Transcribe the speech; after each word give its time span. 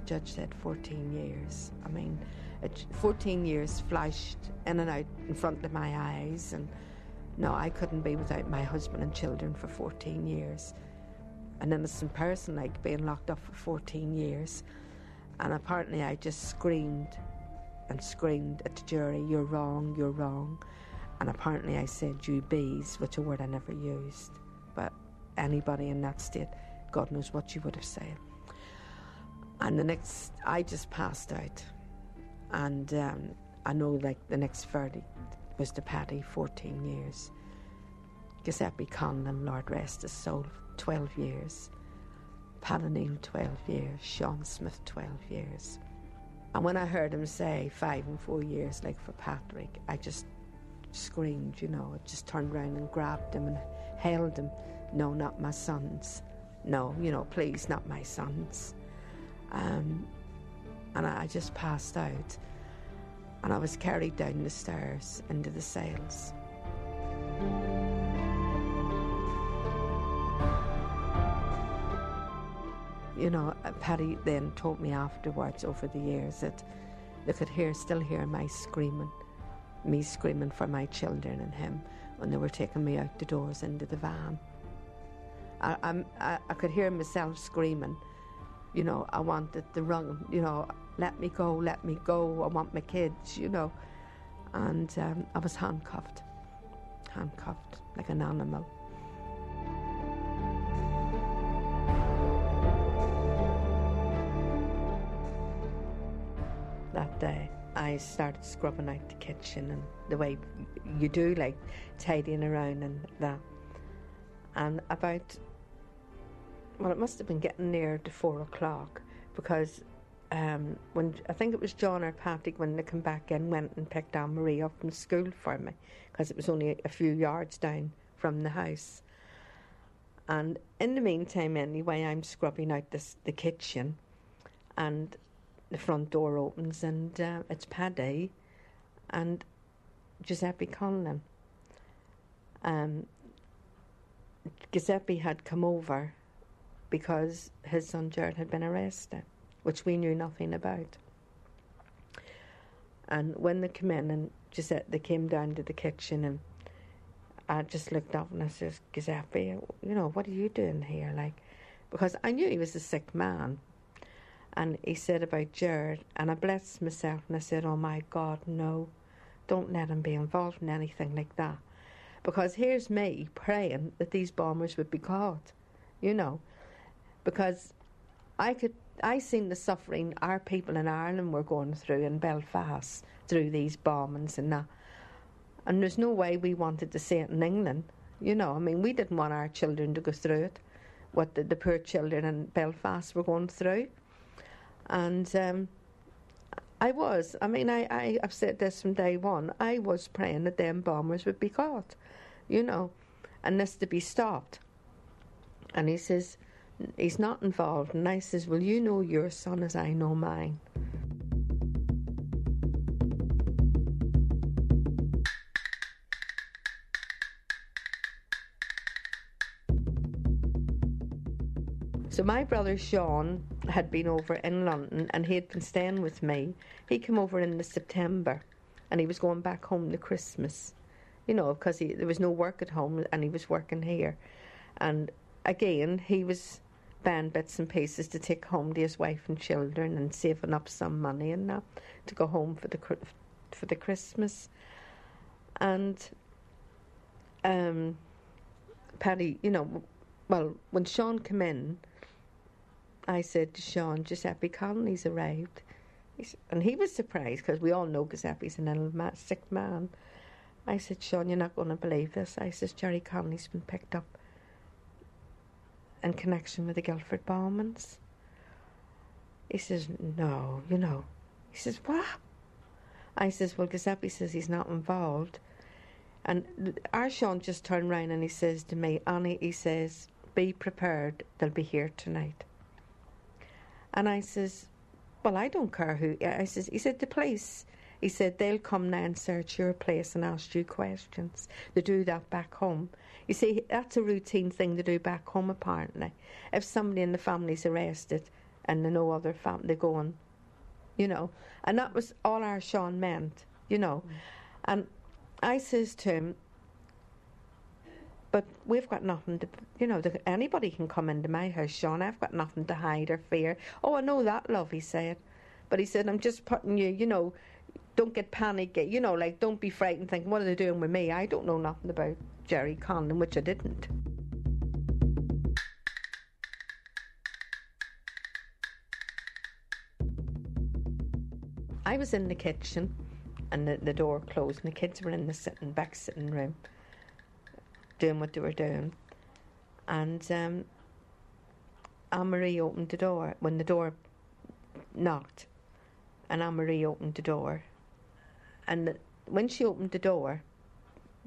the 0.00 0.06
judge 0.06 0.32
said 0.32 0.54
14 0.62 1.12
years. 1.12 1.70
I 1.84 1.88
mean, 1.88 2.18
14 2.92 3.44
years 3.44 3.82
flashed 3.88 4.38
in 4.66 4.80
and 4.80 4.90
out 4.90 5.06
in 5.28 5.34
front 5.34 5.64
of 5.64 5.72
my 5.72 5.96
eyes, 5.96 6.52
and 6.52 6.68
no, 7.36 7.54
I 7.54 7.70
couldn't 7.70 8.02
be 8.02 8.16
without 8.16 8.48
my 8.50 8.62
husband 8.62 9.02
and 9.02 9.14
children 9.14 9.54
for 9.54 9.68
14 9.68 10.26
years. 10.26 10.74
An 11.60 11.72
innocent 11.72 12.12
person, 12.14 12.56
like 12.56 12.82
being 12.82 13.04
locked 13.04 13.30
up 13.30 13.38
for 13.38 13.52
14 13.52 14.16
years. 14.16 14.62
And 15.40 15.52
apparently, 15.52 16.02
I 16.02 16.16
just 16.16 16.48
screamed 16.50 17.16
and 17.88 18.02
screamed 18.02 18.62
at 18.66 18.76
the 18.76 18.82
jury, 18.82 19.24
You're 19.28 19.44
wrong, 19.44 19.94
you're 19.96 20.10
wrong. 20.10 20.62
And 21.20 21.28
apparently, 21.28 21.78
I 21.78 21.86
said, 21.86 22.26
You 22.26 22.42
bees, 22.42 22.96
which 22.96 23.18
a 23.18 23.22
word 23.22 23.40
I 23.40 23.46
never 23.46 23.72
used. 23.72 24.32
But 24.74 24.92
anybody 25.38 25.88
in 25.88 26.00
that 26.02 26.20
state, 26.20 26.48
God 26.92 27.10
knows 27.10 27.32
what 27.32 27.54
you 27.54 27.60
would 27.62 27.76
have 27.76 27.84
said. 27.84 28.16
And 29.60 29.78
the 29.78 29.84
next, 29.84 30.32
I 30.46 30.62
just 30.62 30.90
passed 30.90 31.32
out. 31.32 31.62
And 32.52 32.92
um, 32.94 33.30
I 33.66 33.72
know, 33.72 34.00
like, 34.02 34.18
the 34.28 34.36
next 34.36 34.64
verdict 34.70 35.04
was 35.58 35.70
to 35.72 35.82
Paddy, 35.82 36.22
14 36.22 36.82
years. 36.82 37.30
Giuseppe 38.44 38.86
Conlon, 38.86 39.44
Lord 39.44 39.70
rest 39.70 40.02
his 40.02 40.12
soul, 40.12 40.46
12 40.78 41.18
years. 41.18 41.70
Pat 42.60 42.80
12 42.80 43.48
years. 43.68 44.00
Sean 44.02 44.44
Smyth, 44.44 44.84
12 44.84 45.08
years. 45.30 45.78
And 46.54 46.64
when 46.64 46.76
I 46.76 46.84
heard 46.84 47.14
him 47.14 47.26
say 47.26 47.70
five 47.74 48.06
and 48.06 48.20
four 48.20 48.42
years, 48.42 48.82
like 48.82 49.00
for 49.00 49.12
Patrick, 49.12 49.80
I 49.88 49.96
just 49.96 50.26
screamed, 50.92 51.60
you 51.60 51.68
know. 51.68 51.92
I 51.94 52.08
just 52.08 52.26
turned 52.26 52.54
around 52.54 52.76
and 52.76 52.90
grabbed 52.90 53.34
him 53.34 53.46
and 53.46 53.58
held 53.98 54.36
him. 54.36 54.50
No, 54.92 55.14
not 55.14 55.40
my 55.40 55.52
sons. 55.52 56.22
No, 56.64 56.94
you 57.00 57.12
know, 57.12 57.24
please, 57.30 57.68
not 57.68 57.88
my 57.88 58.02
sons. 58.02 58.74
Um, 59.52 60.06
and 60.94 61.06
I 61.06 61.26
just 61.26 61.54
passed 61.54 61.96
out. 61.96 62.36
And 63.42 63.52
I 63.52 63.58
was 63.58 63.76
carried 63.76 64.16
down 64.16 64.42
the 64.42 64.50
stairs 64.50 65.22
into 65.30 65.50
the 65.50 65.62
cells. 65.62 66.34
You 73.16 73.30
know, 73.30 73.54
uh, 73.64 73.72
Paddy 73.80 74.18
then 74.24 74.50
told 74.56 74.80
me 74.80 74.92
afterwards 74.92 75.64
over 75.64 75.86
the 75.86 75.98
years 75.98 76.40
that 76.40 76.62
they 77.26 77.32
could 77.32 77.48
hear, 77.48 77.74
still 77.74 78.00
hear 78.00 78.26
my 78.26 78.46
screaming, 78.46 79.10
me 79.84 80.02
screaming 80.02 80.50
for 80.50 80.66
my 80.66 80.86
children 80.86 81.40
and 81.40 81.54
him 81.54 81.82
when 82.16 82.30
they 82.30 82.36
were 82.36 82.48
taking 82.48 82.84
me 82.84 82.98
out 82.98 83.18
the 83.18 83.24
doors 83.24 83.62
into 83.62 83.86
the 83.86 83.96
van. 83.96 84.38
I, 85.60 86.04
I, 86.18 86.38
I 86.48 86.54
could 86.54 86.70
hear 86.70 86.90
myself 86.90 87.38
screaming, 87.38 87.96
you 88.72 88.84
know, 88.84 89.06
I 89.10 89.20
wanted 89.20 89.64
the 89.72 89.82
run, 89.82 90.24
you 90.30 90.40
know, 90.40 90.68
let 90.98 91.18
me 91.18 91.28
go, 91.28 91.56
let 91.56 91.84
me 91.84 91.98
go, 92.04 92.42
I 92.42 92.46
want 92.46 92.72
my 92.74 92.80
kids, 92.82 93.36
you 93.36 93.48
know. 93.48 93.72
And 94.52 94.92
um, 94.98 95.26
I 95.34 95.38
was 95.38 95.56
handcuffed, 95.56 96.22
handcuffed 97.10 97.78
like 97.96 98.08
an 98.10 98.22
animal. 98.22 98.66
That 106.92 107.18
day, 107.20 107.48
I 107.76 107.96
started 107.96 108.44
scrubbing 108.44 108.88
out 108.88 109.08
the 109.08 109.14
kitchen 109.16 109.70
and 109.70 109.82
the 110.08 110.16
way 110.16 110.36
you 110.98 111.08
do, 111.08 111.34
like 111.34 111.56
tidying 111.98 112.44
around 112.44 112.82
and 112.82 113.06
that. 113.20 113.38
And 114.56 114.80
about 114.90 115.36
well, 116.80 116.90
it 116.90 116.98
must 116.98 117.18
have 117.18 117.26
been 117.26 117.40
getting 117.40 117.70
near 117.70 117.98
to 117.98 118.10
four 118.10 118.40
o'clock 118.40 119.02
because 119.36 119.84
um, 120.32 120.76
when 120.94 121.14
I 121.28 121.34
think 121.34 121.52
it 121.52 121.60
was 121.60 121.74
John 121.74 122.02
or 122.02 122.12
Patrick 122.12 122.58
when 122.58 122.74
they 122.74 122.82
come 122.82 123.00
back 123.00 123.30
in 123.30 123.50
went 123.50 123.72
and 123.76 123.88
picked 123.88 124.16
Anne 124.16 124.34
Marie 124.34 124.62
up 124.62 124.72
from 124.80 124.90
school 124.90 125.26
for 125.42 125.58
me 125.58 125.72
because 126.10 126.30
it 126.30 126.36
was 126.36 126.48
only 126.48 126.80
a 126.84 126.88
few 126.88 127.12
yards 127.12 127.58
down 127.58 127.92
from 128.16 128.42
the 128.42 128.48
house. 128.48 129.02
And 130.28 130.58
in 130.78 130.94
the 130.94 131.00
meantime, 131.00 131.56
anyway, 131.56 132.04
I'm 132.04 132.22
scrubbing 132.22 132.70
out 132.70 132.90
this, 132.90 133.16
the 133.24 133.32
kitchen, 133.32 133.96
and 134.78 135.16
the 135.70 135.78
front 135.78 136.10
door 136.10 136.38
opens, 136.38 136.84
and 136.84 137.20
uh, 137.20 137.42
it's 137.50 137.64
Paddy 137.64 138.30
and 139.10 139.44
Giuseppe 140.24 140.66
Conlon. 140.66 141.20
Um, 142.62 143.06
Giuseppe 144.70 145.16
had 145.16 145.44
come 145.44 145.64
over 145.64 146.12
because 146.90 147.52
his 147.64 147.88
son 147.88 148.10
Gerard 148.10 148.34
had 148.34 148.50
been 148.50 148.64
arrested, 148.64 149.22
which 149.62 149.84
we 149.84 149.96
knew 149.96 150.14
nothing 150.14 150.52
about. 150.52 150.98
And 153.08 153.34
when 153.36 153.60
they 153.60 153.68
came 153.68 153.90
in 153.92 154.10
and 154.10 154.30
said 154.52 154.84
they 154.88 154.98
came 154.98 155.28
down 155.28 155.54
to 155.54 155.62
the 155.62 155.72
kitchen 155.72 156.24
and 156.24 156.40
I 157.48 157.62
just 157.62 157.90
looked 157.90 158.14
up 158.14 158.30
and 158.30 158.42
I 158.42 158.48
says, 158.48 158.80
Giuseppe, 158.92 159.56
you 159.82 159.94
know, 159.94 160.10
what 160.10 160.28
are 160.28 160.32
you 160.32 160.48
doing 160.48 160.82
here? 160.82 161.12
Like, 161.16 161.32
because 161.90 162.14
I 162.22 162.30
knew 162.30 162.48
he 162.48 162.58
was 162.58 162.76
a 162.76 162.80
sick 162.80 163.14
man. 163.14 163.58
And 164.52 164.78
he 164.84 164.94
said 164.94 165.22
about 165.22 165.52
Gerard, 165.52 166.00
and 166.16 166.30
I 166.30 166.34
blessed 166.34 166.82
myself 166.82 167.22
and 167.28 167.36
I 167.36 167.40
said, 167.40 167.64
Oh 167.64 167.76
my 167.76 168.02
God, 168.10 168.40
no, 168.46 168.88
don't 169.46 169.72
let 169.72 169.88
him 169.88 170.00
be 170.00 170.14
involved 170.14 170.60
in 170.60 170.68
anything 170.68 171.14
like 171.14 171.34
that. 171.36 171.56
Because 172.24 172.54
here's 172.54 172.90
me 172.90 173.28
praying 173.34 173.92
that 173.98 174.10
these 174.10 174.30
bombers 174.30 174.76
would 174.76 174.90
be 174.90 174.98
caught, 174.98 175.52
you 176.00 176.14
know 176.14 176.40
because 177.24 177.72
I 178.38 178.54
could 178.54 178.74
I 179.02 179.18
seen 179.18 179.48
the 179.48 179.56
suffering 179.56 180.14
our 180.20 180.38
people 180.38 180.76
in 180.76 180.86
Ireland 180.86 181.32
were 181.32 181.42
going 181.42 181.74
through 181.74 182.04
in 182.04 182.18
Belfast 182.18 183.04
through 183.28 183.50
these 183.50 183.76
bombings 183.76 184.38
and 184.38 184.52
that. 184.52 184.66
And 185.66 185.82
there's 185.82 185.98
no 185.98 186.10
way 186.10 186.36
we 186.36 186.54
wanted 186.54 186.90
to 186.92 186.98
see 186.98 187.16
it 187.16 187.30
in 187.30 187.42
England. 187.42 187.84
You 188.20 188.34
know, 188.34 188.52
I 188.52 188.58
mean, 188.58 188.82
we 188.82 188.92
didn't 188.92 189.16
want 189.16 189.32
our 189.32 189.48
children 189.48 189.94
to 189.94 190.00
go 190.00 190.12
through 190.12 190.44
it, 190.44 190.60
what 191.12 191.34
the, 191.34 191.44
the 191.44 191.56
poor 191.56 191.78
children 191.78 192.24
in 192.24 192.46
Belfast 192.46 193.14
were 193.14 193.22
going 193.22 193.48
through. 193.48 193.88
And 194.88 195.34
um, 195.36 195.68
I 196.80 196.90
was, 196.90 197.36
I 197.40 197.46
mean, 197.46 197.70
I, 197.70 197.86
I, 197.90 198.18
I've 198.22 198.32
said 198.32 198.58
this 198.58 198.82
from 198.82 198.94
day 198.94 199.16
one, 199.16 199.52
I 199.60 199.78
was 199.78 200.08
praying 200.08 200.44
that 200.44 200.56
them 200.56 200.80
bombers 200.80 201.24
would 201.24 201.40
be 201.40 201.48
caught, 201.48 201.94
you 202.48 202.62
know, 202.62 202.90
and 203.42 203.58
this 203.60 203.76
to 203.76 203.86
be 203.86 204.00
stopped. 204.00 204.58
And 205.74 205.88
he 205.88 205.96
says, 205.96 206.36
he's 206.96 207.18
not 207.18 207.42
involved. 207.42 207.94
And 207.94 208.08
I 208.08 208.18
says, 208.18 208.46
Well, 208.46 208.62
you 208.62 208.80
know 208.80 209.00
your 209.00 209.30
son 209.30 209.62
as 209.62 209.76
I 209.76 209.92
know 209.92 210.14
mine. 210.14 210.60
So 222.20 222.24
my 222.24 222.44
brother 222.44 222.76
Sean 222.76 223.42
had 223.68 223.90
been 223.90 224.06
over 224.06 224.34
in 224.34 224.66
London 224.66 225.08
and 225.14 225.24
he 225.24 225.36
had 225.36 225.48
been 225.48 225.62
staying 225.62 226.02
with 226.02 226.22
me. 226.22 226.54
He 226.88 226.98
came 226.98 227.18
over 227.18 227.40
in 227.40 227.56
the 227.56 227.64
September 227.64 228.42
and 228.90 229.00
he 229.00 229.06
was 229.06 229.18
going 229.18 229.40
back 229.40 229.64
home 229.64 229.90
to 229.90 229.96
Christmas, 229.96 230.74
you 231.26 231.32
know, 231.34 231.54
because 231.54 231.78
there 231.78 232.06
was 232.06 232.20
no 232.20 232.30
work 232.30 232.60
at 232.60 232.68
home 232.68 233.04
and 233.10 233.22
he 233.22 233.30
was 233.30 233.48
working 233.48 233.80
here. 233.80 234.18
And 234.78 235.10
again, 235.46 235.98
he 235.98 236.24
was 236.24 236.60
buying 237.02 237.30
bits 237.30 237.58
and 237.58 237.68
pieces 237.68 238.08
to 238.08 238.18
take 238.18 238.44
home 238.44 238.72
to 238.74 238.80
his 238.80 238.98
wife 238.98 239.22
and 239.28 239.38
children 239.38 239.96
and 239.96 240.14
saving 240.14 240.54
up 240.54 240.68
some 240.68 241.00
money 241.00 241.32
and 241.32 241.48
that 241.48 241.62
to 242.06 242.14
go 242.14 242.26
home 242.26 242.54
for 242.54 242.68
the 242.68 242.78
for 243.52 243.66
the 243.66 243.76
Christmas. 243.76 244.48
And 245.60 245.96
um, 247.44 247.96
Paddy, 248.98 249.38
you 249.42 249.50
know, 249.50 249.82
well, 250.28 250.54
when 250.70 250.84
Sean 250.84 251.18
came 251.18 251.42
in, 251.42 251.78
I 253.08 253.22
said 253.22 253.54
to 253.54 253.62
Sean, 253.62 254.04
Giuseppe 254.04 254.48
Conlon's 254.48 255.06
arrived. 255.06 255.62
and 256.50 256.62
he 256.62 256.76
was 256.76 256.92
surprised 256.92 257.44
because 257.44 257.60
we 257.60 257.72
all 257.72 257.86
know 257.86 258.04
Giuseppe's 258.04 258.58
an 258.58 258.68
ill 258.68 258.92
sick 259.14 259.50
man. 259.50 259.88
I 260.66 260.78
said, 260.78 261.02
Sean, 261.02 261.28
you're 261.28 261.38
not 261.38 261.56
going 261.56 261.70
to 261.70 261.76
believe 261.76 262.12
this. 262.12 262.36
I 262.38 262.50
says, 262.50 262.72
Gerry 262.72 263.00
Conlon's 263.00 263.48
been 263.48 263.62
picked 263.62 263.94
up 263.94 264.04
in 266.02 266.12
connection 266.14 266.66
with 266.66 266.76
the 266.76 266.82
Guildford 266.82 267.24
bombings? 267.26 267.96
He 269.48 269.58
says, 269.58 269.88
No, 270.16 270.62
you 270.70 270.78
know. 270.78 271.04
He 271.50 271.58
says, 271.58 271.80
What? 271.84 272.06
I 273.16 273.30
says, 273.30 273.58
Well, 273.58 273.66
Giuseppe 273.66 274.08
says 274.08 274.32
he's 274.32 274.48
not 274.48 274.68
involved. 274.68 275.38
And 276.24 276.78
Sean 277.08 277.40
just 277.40 277.64
turned 277.64 277.90
round 277.90 278.12
and 278.12 278.22
he 278.22 278.28
says 278.28 278.62
to 278.64 278.76
me, 278.76 279.00
Annie, 279.06 279.38
he 279.40 279.52
says, 279.52 280.08
Be 280.34 280.52
prepared, 280.52 281.24
they'll 281.38 281.50
be 281.50 281.62
here 281.62 281.90
tonight. 281.96 282.44
And 283.92 284.08
I 284.08 284.20
says, 284.20 284.66
Well, 285.22 285.36
I 285.36 285.48
don't 285.48 285.72
care 285.72 285.96
who. 285.96 286.16
I 286.24 286.44
says, 286.44 286.68
He 286.68 286.78
said, 286.78 286.98
The 286.98 287.06
police. 287.06 287.66
He 288.00 288.08
said, 288.08 288.38
they'll 288.38 288.58
come 288.58 288.88
now 288.90 289.04
and 289.04 289.18
search 289.18 289.58
your 289.58 289.72
place 289.72 290.14
and 290.14 290.24
ask 290.24 290.54
you 290.54 290.64
questions. 290.64 291.48
They 291.74 291.82
do 291.82 292.04
that 292.04 292.28
back 292.30 292.54
home. 292.54 292.88
You 293.28 293.34
see, 293.34 293.62
that's 293.68 293.96
a 293.96 294.02
routine 294.02 294.50
thing 294.50 294.76
to 294.76 294.82
do 294.82 294.98
back 294.98 295.28
home, 295.28 295.50
apparently. 295.50 296.12
If 296.52 296.64
somebody 296.64 297.02
in 297.02 297.12
the 297.12 297.18
family's 297.18 297.66
arrested, 297.66 298.22
and 298.64 298.82
no 298.82 299.10
other 299.10 299.32
family 299.32 299.74
going, 299.74 300.14
you 300.96 301.08
know. 301.08 301.30
And 301.64 301.78
that 301.78 301.92
was 301.94 302.14
all 302.24 302.42
our 302.42 302.60
Sean 302.60 303.00
meant, 303.00 303.44
you 303.68 303.78
know. 303.78 304.02
Mm. 304.06 304.12
And 304.66 304.86
I 305.42 305.58
says 305.58 305.94
to 305.96 306.10
him, 306.10 306.34
but 308.30 308.44
we've 308.64 308.88
got 308.88 309.02
nothing 309.02 309.40
to, 309.40 309.48
you 309.80 309.88
know, 309.88 310.00
the, 310.00 310.28
anybody 310.28 310.70
can 310.70 310.86
come 310.86 311.10
into 311.10 311.28
my 311.28 311.50
house, 311.50 311.70
Sean. 311.70 312.00
I've 312.00 312.20
got 312.20 312.32
nothing 312.32 312.64
to 312.66 312.74
hide 312.74 313.10
or 313.10 313.18
fear. 313.18 313.56
Oh, 313.82 313.96
I 313.96 314.02
know 314.02 314.22
that, 314.22 314.48
love, 314.48 314.70
he 314.70 314.80
said. 314.80 315.16
But 315.68 315.80
he 315.80 315.84
said, 315.84 316.08
I'm 316.08 316.20
just 316.20 316.44
putting 316.44 316.78
you, 316.78 316.88
you 316.88 317.06
know, 317.06 317.32
don't 317.96 318.14
get 318.14 318.30
panic, 318.30 318.76
you 318.76 319.00
know, 319.00 319.14
like 319.14 319.40
don't 319.40 319.60
be 319.60 319.70
frightened 319.70 320.08
thinking, 320.08 320.30
what 320.30 320.42
are 320.42 320.44
they 320.44 320.54
doing 320.54 320.80
with 320.80 320.90
me? 320.90 321.12
I 321.12 321.26
don't 321.26 321.46
know 321.46 321.58
nothing 321.58 321.90
about 321.90 322.16
Gerry 322.46 322.76
Conlon, 322.76 323.18
which 323.18 323.36
I 323.36 323.40
didn't. 323.40 323.88
I 331.84 331.96
was 331.96 332.14
in 332.14 332.28
the 332.28 332.34
kitchen 332.34 332.94
and 333.50 333.66
the, 333.66 333.78
the 333.82 333.92
door 333.92 334.20
closed 334.20 334.60
and 334.62 334.72
the 334.72 334.76
kids 334.76 335.02
were 335.02 335.10
in 335.10 335.26
the 335.26 335.34
sitting 335.34 335.72
back 335.72 335.94
sitting 335.94 336.30
room 336.30 336.54
doing 337.98 338.20
what 338.20 338.32
they 338.32 338.40
were 338.40 338.52
doing. 338.52 338.92
And 339.88 340.24
um, 340.30 340.64
Anne 342.12 342.30
Marie 342.30 342.60
opened 342.60 342.88
the 342.88 342.96
door 342.96 343.34
when 343.40 343.58
the 343.58 343.64
door 343.64 343.92
knocked, 344.94 345.46
and 346.28 346.42
Anne 346.42 346.54
Marie 346.54 346.84
opened 346.84 347.14
the 347.14 347.22
door. 347.22 347.62
And 348.70 348.94
when 349.26 349.48
she 349.48 349.64
opened 349.64 349.90
the 349.90 349.98
door, 349.98 350.42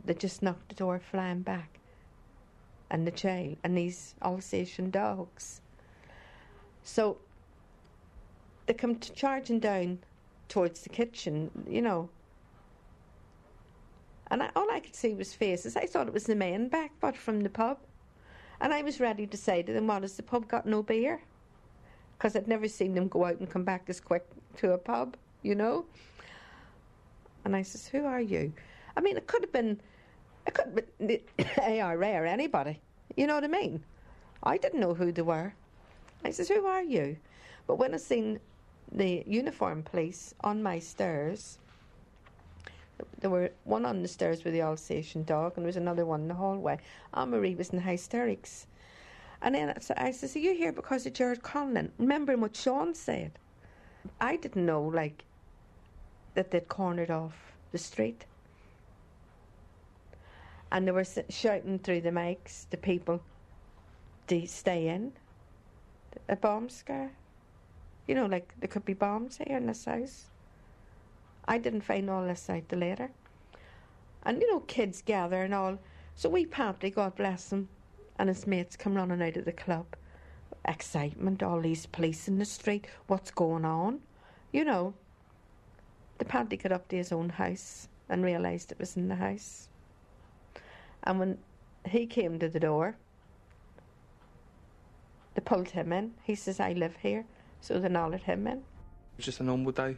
they 0.04 0.16
just 0.16 0.42
knocked 0.42 0.70
the 0.70 0.76
door 0.76 1.00
flying 1.00 1.42
back. 1.42 1.80
And 2.90 3.06
the 3.06 3.12
child, 3.12 3.58
and 3.64 3.78
these 3.78 4.16
Alsatian 4.24 4.90
dogs. 4.90 5.62
So 6.84 7.18
they 8.66 8.74
come 8.74 9.00
charging 9.00 9.60
down 9.60 10.00
towards 10.48 10.82
the 10.82 10.90
kitchen, 10.90 11.52
you 11.68 11.82
know, 11.82 12.10
and 14.34 14.42
I, 14.42 14.50
all 14.56 14.72
I 14.72 14.80
could 14.80 14.96
see 14.96 15.14
was 15.14 15.34
faces. 15.34 15.76
I 15.78 15.86
thought 15.86 16.08
it 16.08 16.14
was 16.14 16.26
the 16.26 16.36
men 16.36 16.68
back, 16.68 16.92
but 17.00 17.16
from 17.16 17.42
the 17.42 17.50
pub. 17.50 17.78
And 18.60 18.74
I 18.74 18.82
was 18.82 19.00
ready 19.00 19.28
to 19.28 19.38
say 19.38 19.62
to 19.62 19.72
them, 19.72 19.86
What 19.86 20.02
has 20.02 20.16
the 20.16 20.24
pub 20.24 20.48
got 20.48 20.66
no 20.66 20.82
beer? 20.82 21.22
Because 22.18 22.36
I'd 22.36 22.48
never 22.48 22.68
seen 22.68 22.96
them 22.96 23.08
go 23.08 23.26
out 23.26 23.40
and 23.40 23.48
come 23.48 23.64
back 23.64 23.84
as 23.90 24.00
quick 24.00 24.26
to 24.58 24.72
a 24.72 24.78
pub, 24.80 25.18
you 25.44 25.54
know? 25.54 25.86
And 27.46 27.56
I 27.56 27.62
says, 27.62 27.88
Who 27.88 28.06
are 28.06 28.22
you? 28.22 28.54
I 28.96 29.02
mean, 29.02 29.18
it 29.18 29.28
could 29.28 29.44
have 29.44 29.52
been, 29.52 29.80
it 30.48 30.54
could 30.54 30.66
have 30.66 30.76
been 30.76 31.08
the 31.08 31.22
IRA 31.64 32.22
or 32.22 32.26
anybody. 32.26 32.80
You 33.16 33.28
know 33.28 33.36
what 33.36 33.44
I 33.44 33.48
mean? 33.48 33.84
I 34.44 34.58
didn't 34.58 34.80
know 34.80 34.94
who 34.94 35.12
they 35.12 35.22
were. 35.22 35.54
I 36.24 36.32
says, 36.32 36.50
Who 36.50 36.66
are 36.66 36.84
you? 36.84 37.18
But 37.68 37.78
when 37.78 37.94
I 37.94 37.98
seen 37.98 38.40
the 38.92 39.24
uniform 39.26 39.84
police 39.84 40.34
on 40.42 40.62
my 40.62 40.80
stairs, 40.80 41.60
there 43.20 43.30
were 43.30 43.52
one 43.64 43.86
on 43.86 44.02
the 44.02 44.08
stairs 44.08 44.44
with 44.44 44.54
the 44.54 44.62
Alsatian 44.62 45.24
dog, 45.24 45.54
and 45.56 45.64
there 45.64 45.70
was 45.70 45.78
another 45.78 46.06
one 46.06 46.22
in 46.22 46.28
the 46.28 46.34
hallway. 46.36 46.78
Anne 47.14 47.32
Marie 47.32 47.56
was 47.56 47.70
in 47.70 47.80
hysterics. 47.80 48.68
And 49.42 49.56
then 49.56 49.74
I 49.98 50.12
said, 50.12 50.36
Are 50.36 50.40
you 50.40 50.54
here 50.54 50.72
because 50.72 51.06
of 51.06 51.14
Gerard 51.14 51.44
Conlon? 51.44 51.92
Remembering 51.98 52.42
what 52.42 52.56
Sean 52.56 52.94
said. 52.96 53.32
I 54.22 54.38
didn't 54.38 54.66
know, 54.66 54.82
like, 54.84 55.26
that 56.34 56.52
they'd 56.52 56.68
cornered 56.68 57.12
off 57.12 57.54
the 57.72 57.78
street. 57.78 58.26
And 60.72 60.88
they 60.88 60.92
were 60.92 61.06
shouting 61.30 61.80
through 61.80 62.02
the 62.02 62.10
mics 62.10 62.68
to 62.70 62.78
people 62.78 63.22
to 64.28 64.48
stay 64.48 64.88
in. 64.88 65.14
A 66.30 66.36
bomb 66.36 66.70
scare. 66.70 67.12
You 68.08 68.16
know, 68.16 68.26
like 68.26 68.54
there 68.60 68.68
could 68.68 68.86
be 68.86 68.94
bombs 68.94 69.38
here 69.38 69.58
in 69.58 69.68
this 69.68 69.86
house. 69.86 70.26
I 71.46 71.58
didn't 71.58 71.82
find 71.82 72.10
all 72.10 72.26
this 72.26 72.50
out 72.50 72.70
till 72.70 72.80
later. 72.80 73.12
And 74.24 74.42
you 74.42 74.52
know, 74.52 74.62
kids 74.62 75.02
gather 75.02 75.44
and 75.44 75.54
all. 75.54 75.78
So 76.16 76.30
we 76.30 76.46
Paddy, 76.46 76.90
God 76.90 77.16
bless 77.16 77.52
him, 77.52 77.70
and 78.18 78.30
his 78.30 78.48
mates 78.48 78.76
come 78.76 78.96
running 78.96 79.22
out 79.22 79.38
of 79.38 79.46
the 79.46 79.52
club. 79.52 79.86
Excitement, 80.66 81.44
all 81.44 81.60
these 81.60 81.86
police 81.86 82.28
in 82.28 82.40
the 82.40 82.46
street, 82.46 82.88
what's 83.08 83.32
going 83.32 83.66
on? 83.66 84.00
You 84.52 84.64
know. 84.66 84.94
The 86.24 86.30
Paddy 86.30 86.56
got 86.56 86.72
up 86.72 86.88
to 86.88 86.96
his 86.96 87.12
own 87.12 87.28
house 87.28 87.90
and 88.08 88.24
realised 88.24 88.72
it 88.72 88.80
was 88.80 88.96
in 88.96 89.10
the 89.10 89.16
house. 89.16 89.68
And 91.04 91.20
when 91.20 91.38
he 91.86 92.06
came 92.06 92.40
to 92.40 92.48
the 92.48 92.62
door, 92.62 92.96
they 95.34 95.42
pulled 95.42 95.72
him 95.72 95.92
in. 95.92 96.14
He 96.24 96.36
says, 96.36 96.62
I 96.62 96.72
live 96.72 96.96
here. 97.02 97.26
So 97.60 97.78
they 97.78 97.90
let 97.90 98.24
him 98.24 98.48
in. 98.48 98.60
It 98.60 98.64
was 99.18 99.26
just 99.26 99.42
a 99.42 99.44
normal 99.44 99.74
day. 99.74 99.98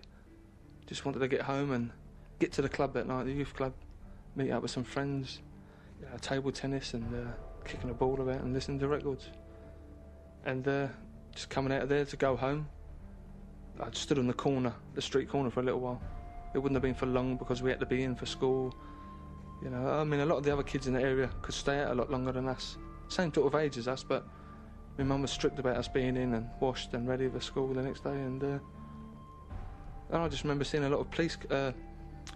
Just 0.88 1.06
wanted 1.06 1.19
to 1.19 1.27
get 1.27 1.44
home 1.44 1.72
and 1.72 1.92
get 2.39 2.51
to 2.54 2.63
the 2.63 2.69
club 2.69 2.94
that 2.94 3.06
night, 3.06 3.25
the 3.25 3.31
youth 3.31 3.54
club, 3.54 3.74
meet 4.36 4.50
up 4.50 4.63
with 4.63 4.72
some 4.72 4.83
friends, 4.83 5.42
you 6.01 6.07
know, 6.07 6.18
table 6.18 6.51
tennis 6.51 6.95
and 6.95 7.06
uh, 7.13 7.30
kicking 7.66 7.92
a 7.92 7.94
ball 7.94 8.19
about 8.19 8.42
and 8.42 8.51
listening 8.51 8.80
to 8.80 8.88
records. 8.88 9.30
And 10.44 10.68
uh, 10.68 10.88
just 11.36 11.51
coming 11.51 11.72
out 11.72 11.83
of 11.83 11.89
there 11.89 12.06
to 12.06 12.18
go 12.18 12.36
home, 12.36 12.68
I 13.80 13.89
stood 13.92 14.18
on 14.18 14.25
the 14.25 14.33
corner, 14.33 14.74
the 14.95 15.04
street 15.04 15.30
corner 15.30 15.51
for 15.51 15.60
a 15.60 15.63
little 15.63 15.81
while. 15.81 16.01
It 16.56 16.60
wouldn't 16.60 16.75
have 16.75 16.81
been 16.81 16.96
for 16.96 17.06
long 17.06 17.36
because 17.36 17.62
we 17.62 17.69
had 17.69 17.81
to 17.81 17.86
be 17.86 18.04
in 18.04 18.16
for 18.16 18.25
school. 18.25 18.74
You 19.62 19.69
know, 19.69 19.90
I 19.90 20.06
mean, 20.06 20.22
a 20.22 20.25
lot 20.25 20.38
of 20.38 20.44
the 20.44 20.54
other 20.54 20.63
kids 20.63 20.88
in 20.88 20.94
the 20.94 21.02
area 21.02 21.30
could 21.42 21.54
stay 21.54 21.81
out 21.81 21.92
a 21.92 21.96
lot 21.96 22.10
longer 22.10 22.31
than 22.31 22.48
us. 22.48 22.78
Same 23.10 23.34
sort 23.34 23.54
of 23.54 23.60
age 23.60 23.78
as 23.78 23.88
us, 23.88 24.04
but 24.04 24.25
my 24.98 25.04
mum 25.04 25.22
was 25.22 25.31
strict 25.31 25.60
about 25.60 25.75
us 25.75 25.90
being 25.90 26.16
in 26.16 26.34
and 26.34 26.48
washed 26.62 26.94
and 26.94 27.07
ready 27.07 27.28
for 27.28 27.42
school 27.42 27.74
the 27.74 27.81
next 27.81 28.06
day. 28.06 28.12
And 28.12 28.42
uh, 28.42 28.60
and 30.12 30.24
I 30.24 30.30
just 30.30 30.44
remember 30.44 30.63
seeing 30.63 30.86
a 30.86 30.90
lot 30.90 31.00
of 31.00 31.12
police, 31.12 31.38
uh, 31.52 31.74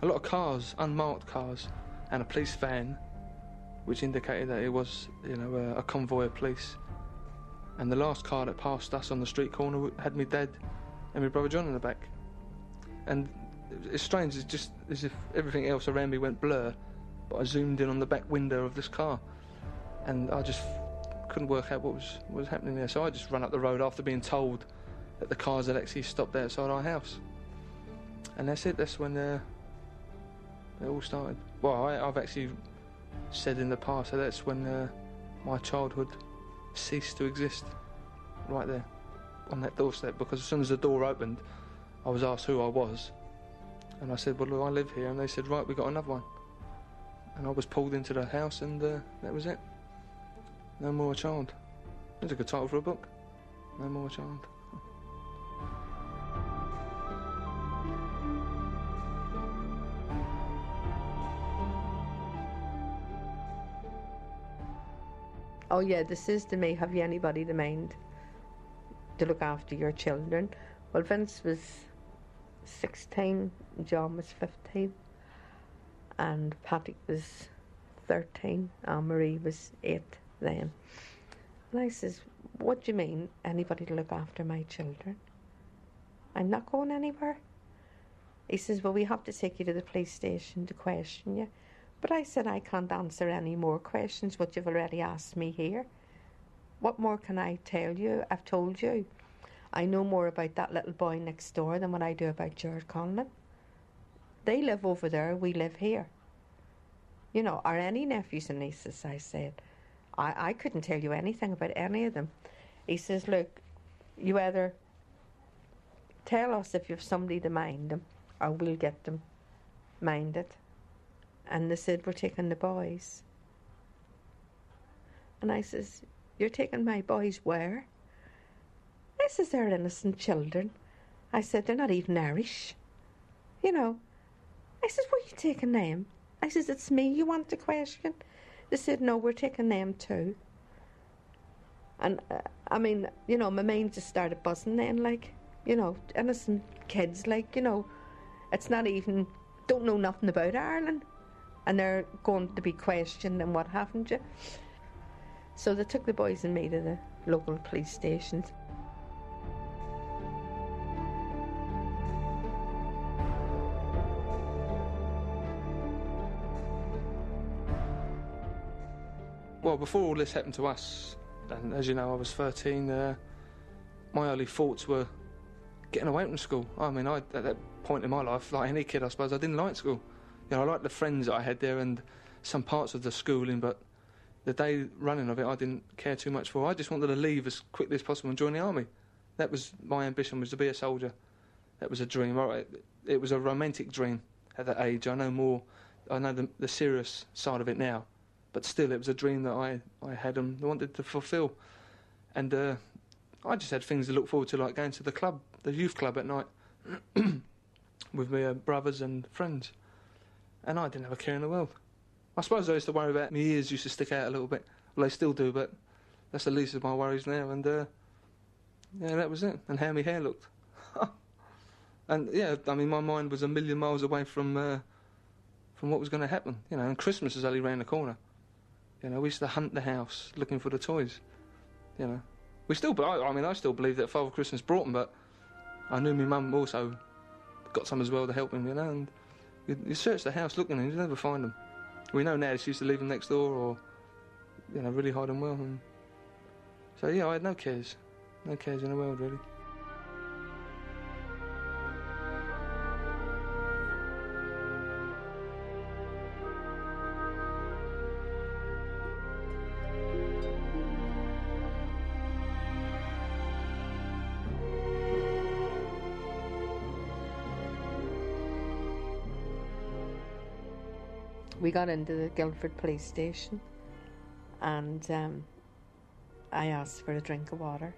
a 0.01 0.05
lot 0.05 0.15
of 0.15 0.21
cars, 0.21 0.75
unmarked 0.79 1.25
cars, 1.25 1.69
and 2.11 2.21
a 2.21 2.25
police 2.25 2.55
van, 2.55 2.97
which 3.85 4.03
indicated 4.03 4.49
that 4.49 4.61
it 4.61 4.69
was, 4.69 5.07
you 5.25 5.37
know, 5.37 5.55
a, 5.55 5.79
a 5.79 5.83
convoy 5.83 6.25
of 6.25 6.35
police. 6.35 6.75
And 7.77 7.89
the 7.89 7.95
last 7.95 8.25
car 8.25 8.45
that 8.45 8.57
passed 8.57 8.93
us 8.93 9.11
on 9.11 9.21
the 9.21 9.25
street 9.25 9.53
corner 9.53 9.91
had 9.97 10.17
me 10.17 10.25
dead 10.25 10.49
and 11.13 11.23
my 11.23 11.29
brother 11.29 11.47
John 11.47 11.67
in 11.67 11.73
the 11.73 11.79
back. 11.79 12.09
And 13.07 13.29
it's 13.91 14.03
strange, 14.03 14.35
it's 14.35 14.45
just 14.45 14.71
as 14.89 15.03
if 15.03 15.13
everything 15.35 15.67
else 15.67 15.87
around 15.87 16.09
me 16.09 16.17
went 16.17 16.39
blur, 16.41 16.73
but 17.29 17.37
I 17.37 17.43
zoomed 17.43 17.81
in 17.81 17.89
on 17.89 17.99
the 17.99 18.05
back 18.05 18.29
window 18.29 18.65
of 18.65 18.75
this 18.75 18.87
car, 18.87 19.19
and 20.05 20.31
I 20.31 20.41
just 20.41 20.61
couldn't 21.29 21.47
work 21.47 21.71
out 21.71 21.81
what 21.81 21.95
was 21.95 22.17
what 22.27 22.39
was 22.39 22.47
happening 22.47 22.75
there. 22.75 22.87
So 22.87 23.03
I 23.03 23.09
just 23.09 23.29
ran 23.31 23.43
up 23.43 23.51
the 23.51 23.59
road 23.59 23.81
after 23.81 24.01
being 24.01 24.21
told 24.21 24.65
that 25.19 25.29
the 25.29 25.35
cars 25.35 25.67
had 25.67 25.77
actually 25.77 26.03
stopped 26.03 26.35
outside 26.35 26.69
our 26.69 26.81
house 26.81 27.19
and 28.39 28.47
that's 28.47 28.65
it. 28.65 28.77
That's 28.77 28.97
when 28.97 29.15
uh, 29.17 29.39
it 30.81 30.87
all 30.87 31.01
started. 31.01 31.37
Well, 31.61 31.85
I, 31.85 31.93
have 31.95 32.17
actually 32.17 32.49
said 33.31 33.59
in 33.59 33.69
the 33.69 33.77
past 33.77 34.11
that 34.11 34.17
that's 34.17 34.45
when 34.45 34.65
uh, 34.65 34.87
my 35.45 35.57
childhood 35.59 36.07
ceased 36.73 37.17
to 37.17 37.25
exist. 37.25 37.65
Right 38.47 38.65
there, 38.65 38.85
on 39.51 39.61
that 39.61 39.75
doorstep. 39.75 40.17
Because 40.17 40.39
as 40.39 40.45
soon 40.45 40.61
as 40.61 40.69
the 40.69 40.77
door 40.77 41.03
opened, 41.03 41.37
I 42.05 42.09
was 42.09 42.23
asked 42.23 42.45
who 42.45 42.61
I 42.63 42.67
was, 42.67 43.11
and 44.01 44.11
I 44.11 44.15
said, 44.15 44.39
"Well, 44.39 44.63
I 44.63 44.69
live 44.69 44.91
here." 44.91 45.07
And 45.07 45.19
they 45.19 45.27
said, 45.27 45.47
"Right, 45.47 45.67
we 45.67 45.75
got 45.75 45.87
another 45.87 46.09
one." 46.09 46.23
And 47.35 47.47
I 47.47 47.51
was 47.51 47.65
pulled 47.65 47.93
into 47.93 48.13
the 48.13 48.25
house, 48.25 48.61
and 48.61 48.81
uh, 48.81 48.99
that 49.23 49.33
was 49.33 49.45
it. 49.45 49.59
No 50.79 50.91
more 50.91 51.13
a 51.13 51.15
child. 51.15 51.53
That's 52.19 52.33
a 52.33 52.35
good 52.35 52.47
title 52.47 52.67
for 52.67 52.77
a 52.77 52.81
book. 52.81 53.07
No 53.79 53.87
more 53.87 54.07
a 54.07 54.09
child. 54.09 54.45
oh 65.71 65.79
yeah, 65.79 66.03
the 66.03 66.15
system 66.15 66.59
may 66.59 66.73
have 66.73 66.93
you 66.93 67.01
anybody 67.01 67.45
to 67.45 67.53
mind 67.53 67.95
to 69.17 69.25
look 69.25 69.41
after 69.41 69.75
your 69.75 69.91
children. 69.91 70.49
Well, 70.93 71.03
Vince 71.03 71.41
was 71.43 71.59
16, 72.65 73.51
John 73.85 74.17
was 74.17 74.31
15, 74.31 74.93
and 76.17 76.55
Patrick 76.63 76.97
was 77.07 77.49
13, 78.07 78.69
and 78.83 79.07
Marie 79.07 79.39
was 79.43 79.71
8 79.83 80.01
then. 80.41 80.71
And 81.71 81.81
I 81.81 81.89
says, 81.89 82.21
What 82.57 82.83
do 82.83 82.91
you 82.91 82.97
mean, 82.97 83.29
anybody 83.45 83.85
to 83.85 83.93
look 83.93 84.11
after 84.11 84.43
my 84.43 84.63
children? 84.63 85.17
I'm 86.35 86.49
not 86.49 86.71
going 86.71 86.91
anywhere. 86.91 87.37
He 88.49 88.57
says, 88.57 88.83
Well, 88.83 88.93
we 88.93 89.03
have 89.05 89.23
to 89.25 89.33
take 89.33 89.59
you 89.59 89.65
to 89.65 89.73
the 89.73 89.81
police 89.81 90.11
station 90.11 90.65
to 90.67 90.73
question 90.73 91.37
you. 91.37 91.47
But 92.01 92.11
I 92.11 92.23
said 92.23 92.47
I 92.47 92.59
can't 92.59 92.91
answer 92.91 93.29
any 93.29 93.55
more 93.55 93.77
questions, 93.77 94.39
what 94.39 94.55
you've 94.55 94.67
already 94.67 95.01
asked 95.01 95.35
me 95.35 95.51
here. 95.51 95.85
What 96.79 96.97
more 96.97 97.17
can 97.17 97.37
I 97.37 97.59
tell 97.65 97.93
you? 97.93 98.23
I've 98.31 98.45
told 98.45 98.81
you. 98.81 99.05
I 99.73 99.85
know 99.85 100.03
more 100.03 100.27
about 100.27 100.55
that 100.55 100.73
little 100.73 100.93
boy 100.93 101.19
next 101.19 101.51
door 101.51 101.77
than 101.77 101.91
what 101.91 102.01
I 102.01 102.13
do 102.13 102.29
about 102.29 102.55
Gerard 102.55 102.87
Conlon. 102.87 103.27
They 104.49 104.63
live 104.63 104.83
over 104.83 105.09
there, 105.09 105.35
we 105.35 105.53
live 105.53 105.75
here. 105.75 106.07
You 107.33 107.43
know, 107.43 107.61
are 107.63 107.77
any 107.77 108.03
nephews 108.03 108.49
and 108.49 108.57
nieces? 108.57 109.05
I 109.05 109.19
said. 109.19 109.53
I, 110.17 110.33
I 110.49 110.53
couldn't 110.53 110.81
tell 110.81 110.97
you 110.97 111.11
anything 111.11 111.53
about 111.53 111.69
any 111.75 112.05
of 112.05 112.15
them. 112.15 112.31
He 112.87 112.97
says, 112.97 113.27
Look, 113.27 113.61
you 114.17 114.39
either 114.39 114.73
tell 116.25 116.51
us 116.51 116.73
if 116.73 116.89
you've 116.89 117.03
somebody 117.03 117.39
to 117.41 117.49
mind 117.51 117.91
them, 117.91 118.01
or 118.41 118.49
we'll 118.49 118.75
get 118.75 119.03
them 119.03 119.21
minded. 120.01 120.47
And 121.47 121.69
they 121.69 121.75
said, 121.75 122.03
We're 122.03 122.13
taking 122.13 122.49
the 122.49 122.55
boys. 122.55 123.21
And 125.43 125.51
I 125.51 125.61
says, 125.61 126.01
You're 126.39 126.49
taking 126.49 126.83
my 126.83 127.01
boys 127.03 127.39
where? 127.43 127.85
I 129.21 129.27
says, 129.27 129.49
They're 129.49 129.69
innocent 129.69 130.17
children. 130.17 130.71
I 131.31 131.41
said, 131.41 131.67
They're 131.67 131.75
not 131.75 131.91
even 131.91 132.17
Irish. 132.17 132.73
You 133.61 133.73
know. 133.73 133.99
I 134.83 134.87
said, 134.87 135.05
Where 135.09 135.21
you 135.21 135.33
taking 135.37 135.71
them? 135.71 136.05
I 136.41 136.49
says, 136.49 136.69
It's 136.69 136.91
me 136.91 137.09
you 137.09 137.25
want 137.25 137.49
to 137.49 137.57
question. 137.57 138.13
They 138.69 138.77
said, 138.77 139.01
No, 139.01 139.17
we're 139.17 139.33
taking 139.33 139.69
them 139.69 139.93
too. 139.95 140.35
And 141.99 142.19
uh, 142.31 142.39
I 142.69 142.79
mean, 142.79 143.09
you 143.27 143.37
know, 143.37 143.51
my 143.51 143.61
mind 143.61 143.93
just 143.93 144.07
started 144.07 144.41
buzzing 144.43 144.77
then, 144.77 144.97
like, 144.97 145.33
you 145.65 145.75
know, 145.75 145.97
innocent 146.15 146.63
kids, 146.87 147.27
like, 147.27 147.55
you 147.55 147.61
know, 147.61 147.85
it's 148.53 148.69
not 148.69 148.87
even, 148.87 149.27
don't 149.67 149.83
know 149.83 149.97
nothing 149.97 150.29
about 150.29 150.55
Ireland. 150.55 151.03
And 151.65 151.77
they're 151.77 152.05
going 152.23 152.55
to 152.55 152.61
be 152.61 152.71
questioned 152.71 153.41
and 153.41 153.53
what 153.53 153.67
happened 153.67 154.07
to 154.07 154.15
you. 154.15 154.21
So 155.55 155.75
they 155.75 155.83
took 155.83 156.05
the 156.05 156.13
boys 156.13 156.45
and 156.45 156.53
me 156.53 156.69
to 156.69 156.79
the 156.79 156.97
local 157.27 157.57
police 157.57 157.91
stations. 157.91 158.53
Before 169.79 170.01
all 170.01 170.15
this 170.15 170.33
happened 170.33 170.53
to 170.55 170.67
us, 170.67 171.15
and 171.49 171.73
as 171.73 171.87
you 171.87 171.93
know, 171.93 172.13
I 172.13 172.15
was 172.15 172.33
13, 172.33 172.89
uh, 172.89 173.15
my 174.13 174.29
early 174.29 174.45
thoughts 174.45 174.87
were 174.87 175.07
getting 175.91 176.07
away 176.07 176.25
from 176.25 176.37
school. 176.37 176.67
I 176.77 176.89
mean, 176.89 177.07
I, 177.07 177.17
at 177.17 177.43
that 177.43 177.57
point 177.83 178.03
in 178.03 178.09
my 178.09 178.21
life, 178.21 178.51
like 178.51 178.69
any 178.69 178.83
kid, 178.83 179.03
I 179.03 179.07
suppose, 179.07 179.33
I 179.33 179.37
didn't 179.37 179.57
like 179.57 179.75
school. 179.75 180.01
You 180.49 180.57
know, 180.57 180.63
I 180.63 180.65
liked 180.65 180.83
the 180.83 180.89
friends 180.89 181.27
that 181.27 181.35
I 181.35 181.41
had 181.41 181.59
there 181.59 181.79
and 181.79 182.01
some 182.43 182.63
parts 182.63 182.93
of 182.93 183.03
the 183.03 183.11
schooling, 183.11 183.59
but 183.59 183.79
the 184.45 184.53
day 184.53 184.85
running 184.97 185.29
of 185.29 185.39
it, 185.39 185.45
I 185.45 185.55
didn't 185.55 185.83
care 185.97 186.15
too 186.15 186.31
much 186.31 186.51
for. 186.51 186.65
I 186.67 186.73
just 186.73 186.91
wanted 186.91 187.07
to 187.07 187.15
leave 187.15 187.47
as 187.47 187.61
quickly 187.71 187.95
as 187.95 188.03
possible 188.03 188.29
and 188.29 188.37
join 188.37 188.53
the 188.53 188.59
army. 188.59 188.85
That 189.37 189.51
was 189.51 189.71
my 189.83 190.05
ambition, 190.05 190.39
was 190.39 190.49
to 190.49 190.57
be 190.57 190.67
a 190.67 190.73
soldier. 190.73 191.13
That 191.79 191.89
was 191.89 192.01
a 192.01 192.05
dream. 192.05 192.37
It 193.05 193.21
was 193.21 193.31
a 193.31 193.39
romantic 193.39 193.91
dream 193.91 194.21
at 194.57 194.65
that 194.65 194.81
age. 194.81 195.07
I 195.07 195.15
know 195.15 195.31
more. 195.31 195.61
I 196.11 196.19
know 196.19 196.33
the, 196.33 196.49
the 196.59 196.67
serious 196.67 197.25
side 197.33 197.61
of 197.61 197.69
it 197.69 197.77
now, 197.77 198.05
but 198.53 198.65
still, 198.65 198.91
it 198.91 198.97
was 198.97 199.07
a 199.07 199.13
dream 199.13 199.43
that 199.43 199.53
I, 199.53 199.81
I 200.05 200.13
had 200.13 200.37
and 200.37 200.59
wanted 200.59 200.93
to 200.95 201.03
fulfil. 201.03 201.53
And 202.35 202.53
uh, 202.53 202.75
I 203.45 203.55
just 203.55 203.71
had 203.71 203.83
things 203.83 204.07
to 204.07 204.13
look 204.13 204.27
forward 204.27 204.49
to, 204.49 204.57
like 204.57 204.75
going 204.75 204.91
to 204.91 205.03
the 205.03 205.11
club, 205.11 205.39
the 205.63 205.71
youth 205.71 205.95
club 205.95 206.17
at 206.17 206.25
night, 206.25 206.45
with 208.13 208.31
my 208.31 208.45
uh, 208.45 208.53
brothers 208.53 209.01
and 209.01 209.27
friends. 209.31 209.71
And 210.63 210.79
I 210.79 210.87
didn't 210.87 211.05
have 211.05 211.13
a 211.13 211.17
care 211.17 211.35
in 211.35 211.41
the 211.41 211.49
world. 211.49 211.69
I 212.37 212.41
suppose 212.41 212.69
I 212.69 212.73
used 212.73 212.85
to 212.85 212.91
worry 212.91 213.11
about 213.11 213.31
my 213.31 213.39
ears 213.39 213.71
used 213.71 213.83
to 213.83 213.89
stick 213.89 214.11
out 214.11 214.27
a 214.27 214.29
little 214.29 214.47
bit. 214.47 214.65
Well, 214.95 215.03
they 215.03 215.09
still 215.09 215.33
do, 215.33 215.51
but 215.51 215.71
that's 216.31 216.45
the 216.45 216.51
least 216.51 216.73
of 216.73 216.83
my 216.83 216.93
worries 216.93 217.27
now. 217.27 217.49
And 217.49 217.65
uh, 217.65 217.85
yeah, 218.99 219.15
that 219.15 219.29
was 219.29 219.43
it. 219.43 219.59
And 219.67 219.79
how 219.79 219.91
my 219.91 220.01
hair 220.01 220.19
looked. 220.19 220.45
and 222.07 222.29
yeah, 222.33 222.55
I 222.67 222.75
mean, 222.75 222.89
my 222.89 223.01
mind 223.01 223.31
was 223.31 223.43
a 223.43 223.47
million 223.47 223.77
miles 223.77 224.03
away 224.03 224.23
from 224.23 224.57
uh, 224.57 224.79
from 225.75 225.91
what 225.91 225.99
was 225.99 226.09
going 226.09 226.21
to 226.21 226.27
happen. 226.27 226.57
You 226.69 226.77
know, 226.77 226.83
and 226.87 226.97
Christmas 226.97 227.35
was 227.35 227.45
only 227.45 227.61
round 227.61 227.81
the 227.81 227.85
corner. 227.85 228.17
You 229.03 229.09
know, 229.09 229.21
we 229.21 229.27
used 229.27 229.39
to 229.39 229.47
hunt 229.47 229.73
the 229.73 229.81
house 229.81 230.31
looking 230.35 230.59
for 230.59 230.69
the 230.69 230.77
toys. 230.77 231.21
You 231.97 232.07
know, 232.07 232.21
we 232.67 232.75
still, 232.75 232.95
I, 233.03 233.21
I 233.21 233.31
mean, 233.31 233.45
I 233.45 233.53
still 233.53 233.73
believe 233.73 233.97
that 233.97 234.09
Father 234.09 234.29
Christmas 234.29 234.61
brought 234.61 234.83
them, 234.83 234.93
but 234.93 235.13
I 235.89 235.99
knew 235.99 236.13
my 236.13 236.25
mum 236.25 236.53
also 236.53 236.97
got 237.73 237.87
some 237.87 238.01
as 238.01 238.11
well 238.11 238.27
to 238.27 238.33
help 238.33 238.53
him. 238.53 238.67
You 238.67 238.73
know, 238.73 238.89
and 238.89 239.07
you, 239.67 239.77
you 239.87 239.95
search 239.95 240.23
the 240.23 240.31
house 240.31 240.57
looking 240.57 240.77
and 240.79 240.91
you 240.91 240.97
never 240.97 241.15
find 241.15 241.43
them. 241.43 241.53
We 242.13 242.23
know 242.23 242.35
now 242.35 242.55
she 242.55 242.71
used 242.71 242.79
to 242.79 242.85
leave 242.85 242.99
them 242.99 243.07
next 243.07 243.27
door 243.27 243.53
or, 243.53 243.77
you 244.73 244.81
know, 244.81 244.89
really 244.89 245.11
hide 245.11 245.29
them 245.29 245.39
well. 245.39 245.53
And 245.53 245.79
so 246.99 247.07
yeah, 247.07 247.27
I 247.27 247.33
had 247.33 247.43
no 247.43 247.53
cares, 247.53 247.95
no 248.45 248.55
cares 248.55 248.83
in 248.83 248.89
the 248.89 248.95
world 248.95 249.19
really. 249.19 249.39
We 271.69 271.73
got 271.73 271.87
into 271.87 272.15
the 272.15 272.29
Guildford 272.29 272.75
police 272.77 273.05
station 273.05 273.61
and 274.59 275.05
um, 275.11 275.45
I 276.51 276.69
asked 276.69 277.05
for 277.05 277.13
a 277.13 277.21
drink 277.21 277.51
of 277.51 277.59
water 277.59 277.93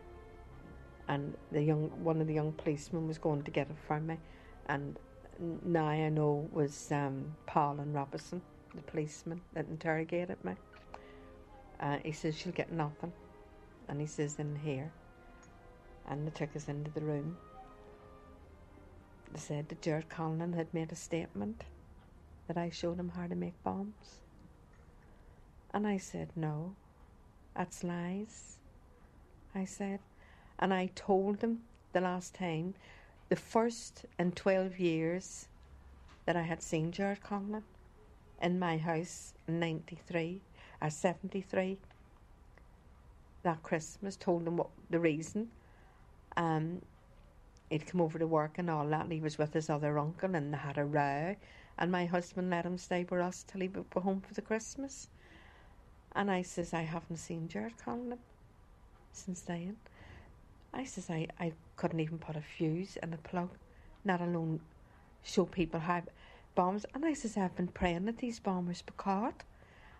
and 1.08 1.38
the 1.54 1.62
young 1.62 1.90
one 2.04 2.20
of 2.20 2.28
the 2.28 2.34
young 2.34 2.52
policemen 2.52 3.08
was 3.08 3.18
going 3.18 3.44
to 3.44 3.50
get 3.52 3.70
it 3.70 3.78
for 3.88 4.02
me 4.02 4.18
and 4.66 5.00
now 5.64 5.86
I 5.86 6.10
know 6.10 6.50
was 6.52 6.92
um, 6.92 7.34
Paul 7.46 7.80
and 7.80 7.96
Robinson, 7.96 8.42
the 8.76 8.82
policeman 8.82 9.40
that 9.54 9.68
interrogated 9.70 10.44
me. 10.44 10.56
Uh, 11.80 12.00
he 12.04 12.12
says 12.12 12.38
she'll 12.38 12.52
get 12.52 12.74
nothing 12.74 13.14
and 13.88 14.02
he 14.02 14.06
says 14.06 14.38
in 14.38 14.54
here 14.58 14.92
and 16.10 16.28
they 16.28 16.32
took 16.32 16.54
us 16.58 16.68
into 16.68 16.92
the 16.92 17.00
room. 17.00 17.38
They 19.32 19.40
said 19.40 19.70
that 19.70 19.82
Gerard 19.82 20.10
Conlon 20.10 20.58
had 20.58 20.74
made 20.74 20.92
a 20.92 20.96
statement 20.98 21.64
that 22.52 22.62
I 22.62 22.70
showed 22.70 23.00
him 23.00 23.14
how 23.16 23.28
to 23.28 23.36
make 23.36 23.64
bombs? 23.64 24.20
And 25.74 25.88
I 25.88 25.96
said, 25.96 26.32
No, 26.36 26.76
that's 27.56 27.82
lies. 27.82 28.58
I 29.56 29.64
said, 29.64 30.00
and 30.60 30.74
I 30.74 30.90
told 30.94 31.42
him 31.42 31.60
the 31.94 32.02
last 32.02 32.36
time, 32.36 32.74
the 33.30 33.38
first 33.38 34.06
in 34.20 34.34
12 34.34 34.80
years 34.80 35.48
that 36.26 36.36
I 36.36 36.42
had 36.42 36.62
seen 36.62 36.92
Gerard 36.92 37.22
Conlon 37.22 37.64
in 38.42 38.60
my 38.60 38.78
house 38.78 39.34
in 39.48 39.60
93 39.62 40.42
or 40.82 40.90
73 40.90 41.78
that 43.44 43.64
Christmas, 43.64 44.18
told 44.18 44.46
him 44.46 44.58
what 44.58 44.70
the 44.90 45.00
reason. 45.00 45.48
Um, 46.36 46.82
he'd 47.70 47.88
come 47.88 48.02
over 48.02 48.20
to 48.20 48.28
work 48.28 48.58
and 48.58 48.70
all 48.70 48.86
that, 48.88 49.04
and 49.04 49.14
he 49.14 49.22
was 49.22 49.38
with 49.38 49.54
his 49.54 49.70
other 49.70 49.98
uncle, 49.98 50.36
and 50.36 50.54
they 50.54 50.58
had 50.58 50.78
a 50.78 50.84
row 50.84 51.36
and 51.78 51.92
my 51.92 52.06
husband 52.06 52.50
let 52.50 52.66
him 52.66 52.78
stay 52.78 53.06
with 53.10 53.22
us 53.22 53.44
till 53.48 53.62
he 53.62 53.68
would 53.68 53.90
go 53.90 54.02
home 54.02 54.22
for 54.22 54.34
the 54.34 54.42
Christmas. 54.42 55.10
And 56.14 56.30
I 56.30 56.42
says, 56.42 56.74
I 56.74 56.82
haven't 56.82 57.18
seen 57.18 57.48
Gerard 57.48 57.74
Conlon 57.84 58.18
since 59.14 59.42
then. 59.42 59.78
I 60.74 60.86
says, 60.86 61.10
I, 61.10 61.28
I 61.40 61.54
couldn't 61.76 62.00
even 62.00 62.18
put 62.18 62.36
a 62.36 62.42
fuse 62.42 62.98
in 63.02 63.14
a 63.14 63.18
plug, 63.18 63.50
not 64.04 64.22
alone 64.22 64.62
show 65.24 65.46
people 65.46 65.80
how 65.80 66.04
bombs. 66.56 66.86
And 66.94 67.06
I 67.06 67.14
says, 67.14 67.38
I've 67.38 67.56
been 67.56 67.68
praying 67.68 68.06
that 68.06 68.18
these 68.18 68.40
bombers 68.40 68.82
be 68.82 68.94
caught. 68.98 69.44